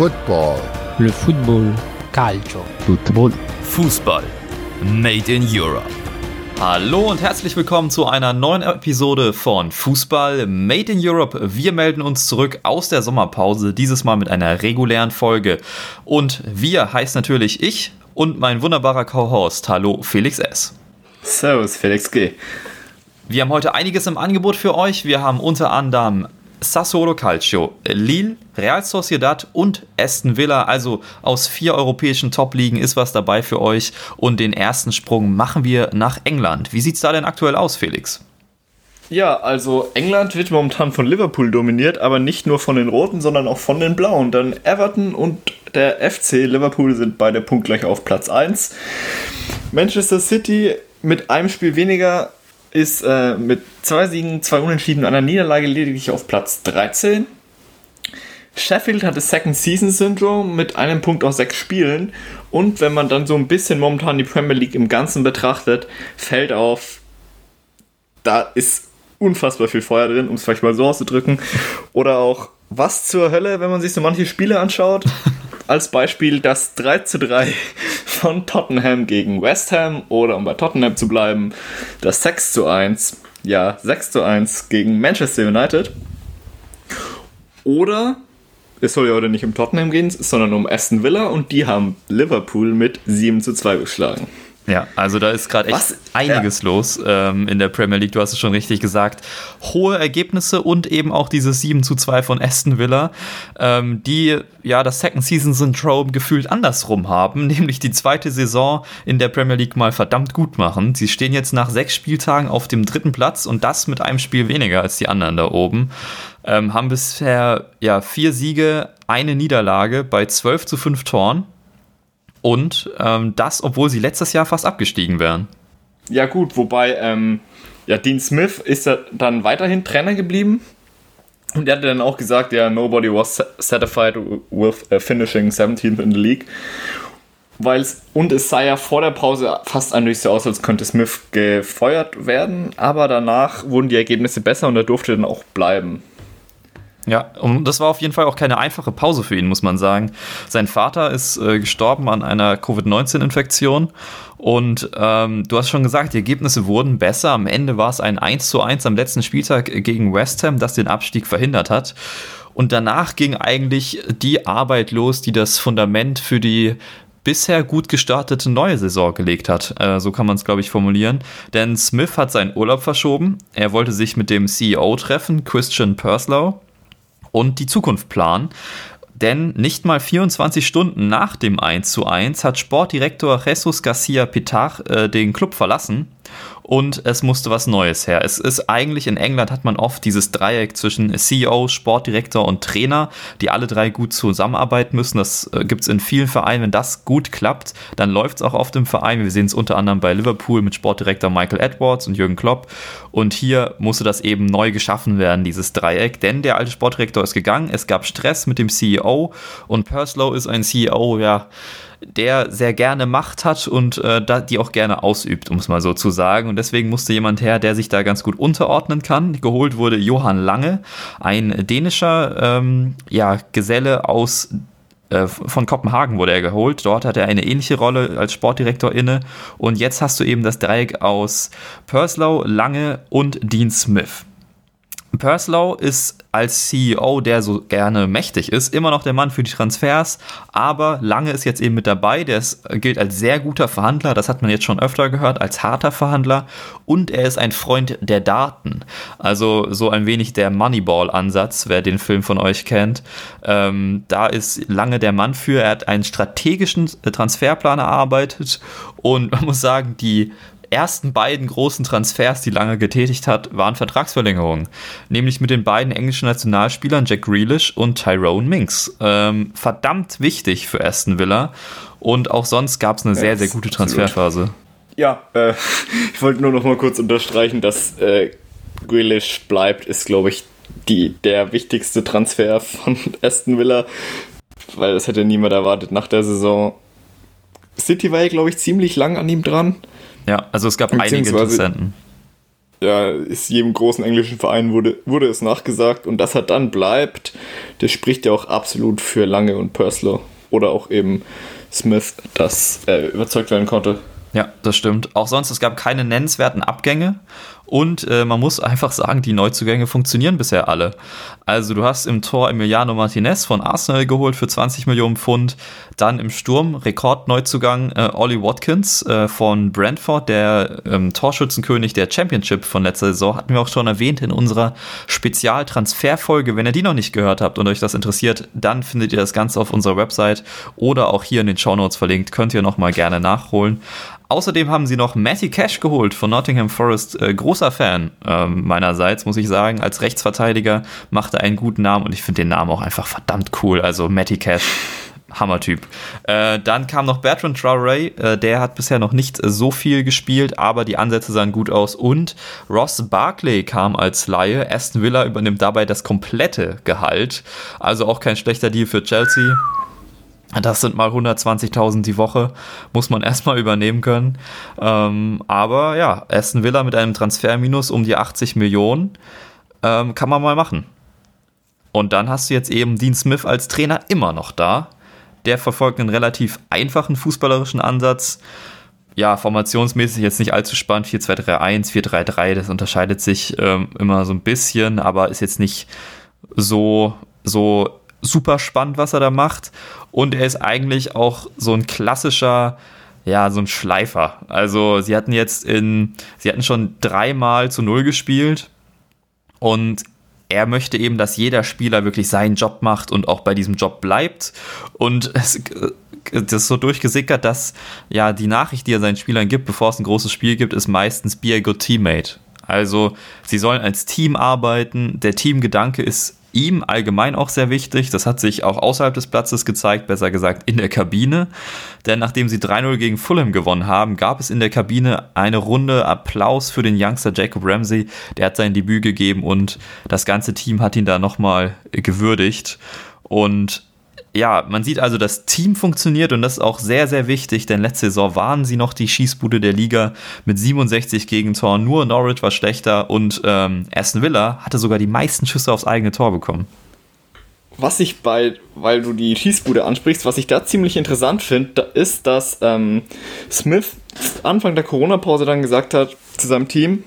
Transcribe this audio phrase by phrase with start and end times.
[0.00, 0.58] Football.
[0.98, 1.74] Le football.
[2.10, 2.64] Calcio.
[2.86, 3.32] Football.
[3.64, 4.24] Fußball.
[4.82, 5.90] Made in Europe.
[6.58, 11.38] Hallo und herzlich willkommen zu einer neuen Episode von Fußball Made in Europe.
[11.54, 15.58] Wir melden uns zurück aus der Sommerpause, dieses Mal mit einer regulären Folge.
[16.06, 19.68] Und wir heißt natürlich ich und mein wunderbarer Co-Host.
[19.68, 20.72] Hallo Felix S.
[21.20, 22.32] Servus Felix G.
[23.28, 25.04] Wir haben heute einiges im Angebot für euch.
[25.04, 26.26] Wir haben unter anderem
[26.60, 30.64] Sassuolo Calcio, Lille, Real Sociedad und Aston Villa.
[30.64, 33.92] Also aus vier europäischen Top-Ligen ist was dabei für euch.
[34.16, 36.72] Und den ersten Sprung machen wir nach England.
[36.72, 38.24] Wie sieht es da denn aktuell aus, Felix?
[39.08, 43.48] Ja, also England wird momentan von Liverpool dominiert, aber nicht nur von den Roten, sondern
[43.48, 44.30] auch von den Blauen.
[44.30, 48.72] Denn Everton und der FC Liverpool sind beide punktgleich auf Platz 1.
[49.72, 52.32] Manchester City mit einem Spiel weniger
[52.72, 57.26] ist äh, mit zwei Siegen, zwei Unentschieden und einer Niederlage lediglich auf Platz 13.
[58.54, 62.12] Sheffield hat das Second Season Syndrome mit einem Punkt aus sechs Spielen.
[62.52, 66.52] Und wenn man dann so ein bisschen momentan die Premier League im Ganzen betrachtet, fällt
[66.52, 67.00] auf,
[68.22, 71.40] da ist unfassbar viel Feuer drin, um es vielleicht mal so auszudrücken.
[71.92, 75.04] Oder auch, was zur Hölle, wenn man sich so manche Spiele anschaut.
[75.66, 77.52] Als Beispiel das 3 zu 3
[78.06, 81.52] von Tottenham gegen West Ham oder um bei Tottenham zu bleiben,
[82.00, 85.92] das 6 zu 1, ja, 6 zu 1 gegen Manchester United.
[87.64, 88.16] Oder
[88.80, 91.96] es soll ja heute nicht um Tottenham gehen, sondern um Aston Villa und die haben
[92.08, 94.26] Liverpool mit 7 zu 2 geschlagen.
[94.70, 95.98] Ja, also da ist gerade echt Was?
[96.12, 96.68] einiges ja.
[96.68, 98.12] los ähm, in der Premier League.
[98.12, 99.26] Du hast es schon richtig gesagt.
[99.60, 103.10] Hohe Ergebnisse und eben auch dieses 7 zu 2 von Aston Villa,
[103.58, 109.18] ähm, die ja das Second Season Syndrome gefühlt andersrum haben, nämlich die zweite Saison in
[109.18, 110.94] der Premier League mal verdammt gut machen.
[110.94, 114.46] Sie stehen jetzt nach sechs Spieltagen auf dem dritten Platz und das mit einem Spiel
[114.46, 115.90] weniger als die anderen da oben.
[116.44, 121.44] Ähm, haben bisher ja vier Siege, eine Niederlage bei 12 zu 5 Toren.
[122.42, 125.48] Und ähm, das, obwohl sie letztes Jahr fast abgestiegen wären.
[126.08, 127.40] Ja, gut, wobei, ähm,
[127.86, 130.60] ja, Dean Smith ist dann weiterhin Trainer geblieben.
[131.54, 134.16] Und er hatte dann auch gesagt, ja, nobody was satisfied
[134.50, 136.46] with finishing 17th in the league.
[137.58, 141.20] Weil's, und es sah ja vor der Pause fast eindeutig so aus, als könnte Smith
[141.30, 146.02] gefeuert werden, aber danach wurden die Ergebnisse besser und er durfte dann auch bleiben.
[147.06, 149.78] Ja, und das war auf jeden Fall auch keine einfache Pause für ihn, muss man
[149.78, 150.12] sagen.
[150.48, 153.88] Sein Vater ist äh, gestorben an einer Covid-19-Infektion
[154.36, 157.30] und ähm, du hast schon gesagt, die Ergebnisse wurden besser.
[157.30, 160.74] Am Ende war es ein 1 zu 1 am letzten Spieltag gegen West Ham, das
[160.74, 161.94] den Abstieg verhindert hat.
[162.52, 166.76] Und danach ging eigentlich die Arbeit los, die das Fundament für die
[167.24, 169.74] bisher gut gestartete neue Saison gelegt hat.
[169.80, 171.20] Äh, so kann man es, glaube ich, formulieren.
[171.54, 173.38] Denn Smith hat seinen Urlaub verschoben.
[173.54, 176.60] Er wollte sich mit dem CEO treffen, Christian Purslow
[177.32, 178.50] und die Zukunft planen.
[179.14, 184.80] Denn nicht mal 24 Stunden nach dem 1 zu 1 hat Sportdirektor Jesus Garcia Pitar
[184.88, 186.08] äh, den Club verlassen
[186.70, 188.24] und es musste was Neues her.
[188.24, 193.10] Es ist eigentlich in England hat man oft dieses Dreieck zwischen CEO, Sportdirektor und Trainer,
[193.40, 195.18] die alle drei gut zusammenarbeiten müssen.
[195.18, 196.62] Das äh, gibt es in vielen Vereinen.
[196.62, 199.24] Wenn das gut klappt, dann läuft es auch oft im Verein.
[199.24, 202.68] Wir sehen es unter anderem bei Liverpool mit Sportdirektor Michael Edwards und Jürgen Klopp.
[203.10, 207.34] Und hier musste das eben neu geschaffen werden, dieses Dreieck, denn der alte Sportdirektor ist
[207.34, 207.70] gegangen.
[207.72, 209.34] Es gab Stress mit dem CEO
[209.66, 211.48] und Perslow ist ein CEO, ja
[212.04, 215.92] der sehr gerne Macht hat und äh, die auch gerne ausübt, um es mal so
[215.92, 216.48] zu sagen.
[216.48, 219.40] Und deswegen musste jemand her, der sich da ganz gut unterordnen kann.
[219.40, 220.80] Geholt wurde Johann Lange,
[221.18, 224.48] ein dänischer ähm, ja, Geselle aus
[225.10, 226.84] äh, von Kopenhagen wurde er geholt.
[226.86, 229.20] Dort hat er eine ähnliche Rolle als Sportdirektor inne.
[229.58, 231.50] Und jetzt hast du eben das Dreieck aus
[231.86, 234.24] Purslow, Lange und Dean Smith.
[235.20, 239.50] Purslow ist als CEO, der so gerne mächtig ist, immer noch der Mann für die
[239.50, 240.18] Transfers,
[240.52, 244.28] aber Lange ist jetzt eben mit dabei, der ist, gilt als sehr guter Verhandler, das
[244.28, 246.46] hat man jetzt schon öfter gehört, als harter Verhandler.
[246.86, 248.80] Und er ist ein Freund der Daten,
[249.18, 253.02] also so ein wenig der Moneyball-Ansatz, wer den Film von euch kennt,
[253.44, 258.60] ähm, da ist Lange der Mann für, er hat einen strategischen Transferplan erarbeitet.
[259.02, 260.32] Und man muss sagen, die
[260.70, 264.68] ersten beiden großen Transfers, die lange getätigt hat, waren Vertragsverlängerungen.
[265.08, 268.96] Nämlich mit den beiden englischen Nationalspielern Jack Grealish und Tyrone Minks.
[269.00, 271.52] Ähm, verdammt wichtig für Aston Villa.
[271.98, 274.50] Und auch sonst gab es eine sehr, sehr gute Transferphase.
[274.96, 275.52] Ja, äh,
[276.14, 278.30] ich wollte nur noch mal kurz unterstreichen, dass äh,
[278.86, 280.44] Grealish bleibt, ist, glaube ich,
[280.88, 283.86] die, der wichtigste Transfer von Aston Villa,
[284.76, 286.74] weil das hätte niemand erwartet nach der Saison.
[287.78, 289.76] City war ja, glaube ich, ziemlich lang an ihm dran.
[290.26, 291.94] Ja, also es gab einige Interessenten.
[292.80, 297.32] ja, ist jedem großen englischen Verein wurde, wurde es nachgesagt und dass er dann bleibt,
[297.78, 300.20] das spricht ja auch absolut für Lange und Pörsler
[300.50, 301.22] oder auch eben
[301.72, 303.98] Smith, dass er überzeugt werden konnte.
[304.32, 305.14] Ja, das stimmt.
[305.14, 307.18] Auch sonst, es gab keine nennenswerten Abgänge.
[307.70, 310.90] Und äh, man muss einfach sagen, die Neuzugänge funktionieren bisher alle.
[311.46, 315.56] Also du hast im Tor Emiliano Martinez von Arsenal geholt für 20 Millionen Pfund.
[315.96, 322.64] Dann im Sturm Rekordneuzugang äh, Ollie Watkins äh, von Brentford, der ähm, Torschützenkönig der Championship
[322.64, 323.36] von letzter Saison.
[323.36, 324.74] Hatten wir auch schon erwähnt in unserer
[325.06, 326.56] Spezialtransferfolge.
[326.56, 329.32] Wenn ihr die noch nicht gehört habt und euch das interessiert, dann findet ihr das
[329.32, 330.42] Ganze auf unserer Website
[330.74, 332.32] oder auch hier in den Show Notes verlinkt.
[332.32, 333.80] Könnt ihr nochmal gerne nachholen.
[334.30, 337.20] Außerdem haben sie noch Matty Cash geholt von Nottingham Forest.
[337.20, 339.80] Äh, großer Fan äh, meinerseits, muss ich sagen.
[339.80, 343.50] Als Rechtsverteidiger macht er einen guten Namen und ich finde den Namen auch einfach verdammt
[343.62, 343.80] cool.
[343.80, 344.62] Also Matty Cash.
[345.32, 345.86] Hammertyp.
[346.24, 350.58] Äh, dann kam noch Bertrand Traoré, äh, der hat bisher noch nicht so viel gespielt,
[350.58, 351.94] aber die Ansätze sahen gut aus.
[351.94, 352.34] Und
[352.68, 354.68] Ross Barkley kam als Laie.
[354.68, 357.44] Aston Villa übernimmt dabei das komplette Gehalt.
[357.78, 359.54] Also auch kein schlechter Deal für Chelsea.
[360.62, 362.52] Das sind mal 120.000 die Woche,
[362.92, 364.38] muss man erstmal übernehmen können.
[364.80, 369.12] Ähm, aber ja, Aston Villa mit einem Transferminus um die 80 Millionen
[369.82, 370.86] ähm, kann man mal machen.
[371.92, 374.90] Und dann hast du jetzt eben Dean Smith als Trainer immer noch da.
[375.46, 378.40] Der verfolgt einen relativ einfachen fußballerischen Ansatz.
[379.16, 381.06] Ja, formationsmäßig jetzt nicht allzu spannend.
[381.06, 385.88] 4-2-3-1, 4-3-3, das unterscheidet sich ähm, immer so ein bisschen, aber ist jetzt nicht
[386.56, 389.72] so, so super spannend, was er da macht.
[390.10, 392.78] Und er ist eigentlich auch so ein klassischer,
[393.24, 394.38] ja, so ein Schleifer.
[394.48, 398.70] Also sie hatten jetzt in, sie hatten schon dreimal zu null gespielt
[399.58, 400.02] und
[400.48, 404.00] er möchte eben, dass jeder Spieler wirklich seinen Job macht und auch bei diesem Job
[404.00, 404.52] bleibt.
[404.94, 405.62] Und es,
[406.32, 407.72] das ist so durchgesickert, dass
[408.08, 410.88] ja die Nachricht, die er seinen Spielern gibt, bevor es ein großes Spiel gibt, ist
[410.88, 412.40] meistens Be a good teammate.
[412.70, 415.20] Also sie sollen als Team arbeiten.
[415.20, 418.10] Der Teamgedanke ist ihm allgemein auch sehr wichtig.
[418.10, 421.48] Das hat sich auch außerhalb des Platzes gezeigt, besser gesagt in der Kabine.
[422.06, 426.04] Denn nachdem sie 3-0 gegen Fulham gewonnen haben, gab es in der Kabine eine Runde
[426.06, 428.08] Applaus für den Youngster Jacob Ramsey.
[428.36, 429.78] Der hat sein Debüt gegeben und
[430.08, 432.78] das ganze Team hat ihn da nochmal gewürdigt.
[433.22, 433.84] Und
[434.34, 437.82] ja, man sieht also, das Team funktioniert und das ist auch sehr, sehr wichtig, denn
[437.82, 441.84] letzte Saison waren sie noch die Schießbude der Liga mit 67 Gegentoren.
[441.84, 446.12] Nur Norwich war schlechter und ähm, Aston Villa hatte sogar die meisten Schüsse aufs eigene
[446.12, 446.66] Tor bekommen.
[447.76, 452.26] Was ich bei, weil du die Schießbude ansprichst, was ich da ziemlich interessant finde, ist,
[452.26, 453.02] dass ähm,
[453.50, 453.96] Smith
[454.42, 457.04] Anfang der Corona-Pause dann gesagt hat zu seinem Team,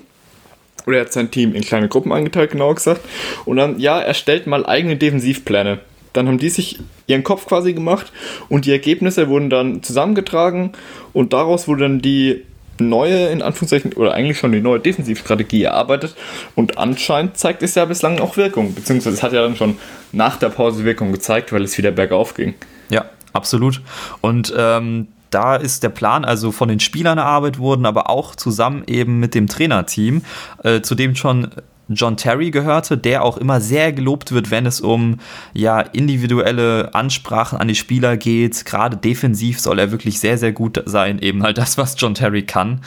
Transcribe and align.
oder 0.86 0.98
er 0.98 1.04
hat 1.04 1.12
sein 1.12 1.30
Team 1.30 1.54
in 1.54 1.62
kleine 1.62 1.88
Gruppen 1.88 2.12
eingeteilt, 2.12 2.50
genauer 2.50 2.74
gesagt, 2.74 3.02
und 3.44 3.56
dann, 3.56 3.78
ja, 3.78 4.00
er 4.00 4.14
stellt 4.14 4.46
mal 4.46 4.66
eigene 4.66 4.96
Defensivpläne. 4.96 5.80
Dann 6.14 6.26
haben 6.26 6.38
die 6.38 6.48
sich 6.48 6.78
ihren 7.06 7.22
Kopf 7.22 7.46
quasi 7.46 7.74
gemacht 7.74 8.10
und 8.48 8.64
die 8.64 8.72
Ergebnisse 8.72 9.28
wurden 9.28 9.50
dann 9.50 9.82
zusammengetragen 9.82 10.72
und 11.12 11.34
daraus 11.34 11.68
wurde 11.68 11.82
dann 11.82 12.00
die 12.00 12.42
neue, 12.80 13.28
in 13.28 13.42
Anführungszeichen, 13.42 13.92
oder 13.92 14.14
eigentlich 14.14 14.38
schon 14.38 14.52
die 14.52 14.60
neue 14.60 14.80
Defensivstrategie 14.80 15.64
erarbeitet 15.64 16.16
und 16.54 16.78
anscheinend 16.78 17.36
zeigt 17.36 17.62
es 17.62 17.74
ja 17.74 17.84
bislang 17.84 18.18
auch 18.20 18.36
Wirkung, 18.36 18.74
beziehungsweise 18.74 19.16
es 19.16 19.22
hat 19.22 19.32
ja 19.32 19.42
dann 19.42 19.56
schon 19.56 19.76
nach 20.12 20.38
der 20.38 20.48
Pause 20.48 20.84
Wirkung 20.84 21.12
gezeigt, 21.12 21.52
weil 21.52 21.62
es 21.62 21.76
wieder 21.76 21.90
bergauf 21.90 22.34
ging. 22.34 22.54
Ja, 22.88 23.04
absolut. 23.32 23.82
Und 24.20 24.52
ähm, 24.56 25.08
da 25.30 25.56
ist 25.56 25.82
der 25.82 25.88
Plan 25.88 26.24
also 26.24 26.52
von 26.52 26.68
den 26.68 26.80
Spielern 26.80 27.18
erarbeitet 27.18 27.58
worden, 27.58 27.86
aber 27.86 28.08
auch 28.08 28.36
zusammen 28.36 28.84
eben 28.86 29.18
mit 29.18 29.34
dem 29.34 29.48
Trainerteam, 29.48 30.22
äh, 30.62 30.80
zu 30.80 30.94
dem 30.94 31.16
schon 31.16 31.50
John 31.88 32.16
Terry 32.16 32.50
gehörte, 32.50 32.96
der 32.96 33.22
auch 33.22 33.36
immer 33.36 33.60
sehr 33.60 33.92
gelobt 33.92 34.32
wird, 34.32 34.50
wenn 34.50 34.66
es 34.66 34.80
um 34.80 35.20
ja 35.52 35.80
individuelle 35.80 36.94
Ansprachen 36.94 37.58
an 37.58 37.68
die 37.68 37.74
Spieler 37.74 38.16
geht. 38.16 38.64
Gerade 38.64 38.96
defensiv 38.96 39.60
soll 39.60 39.78
er 39.78 39.90
wirklich 39.90 40.18
sehr, 40.18 40.38
sehr 40.38 40.52
gut 40.52 40.82
sein. 40.86 41.18
Eben 41.18 41.42
halt 41.42 41.58
das, 41.58 41.76
was 41.76 41.94
John 41.98 42.14
Terry 42.14 42.42
kann. 42.42 42.80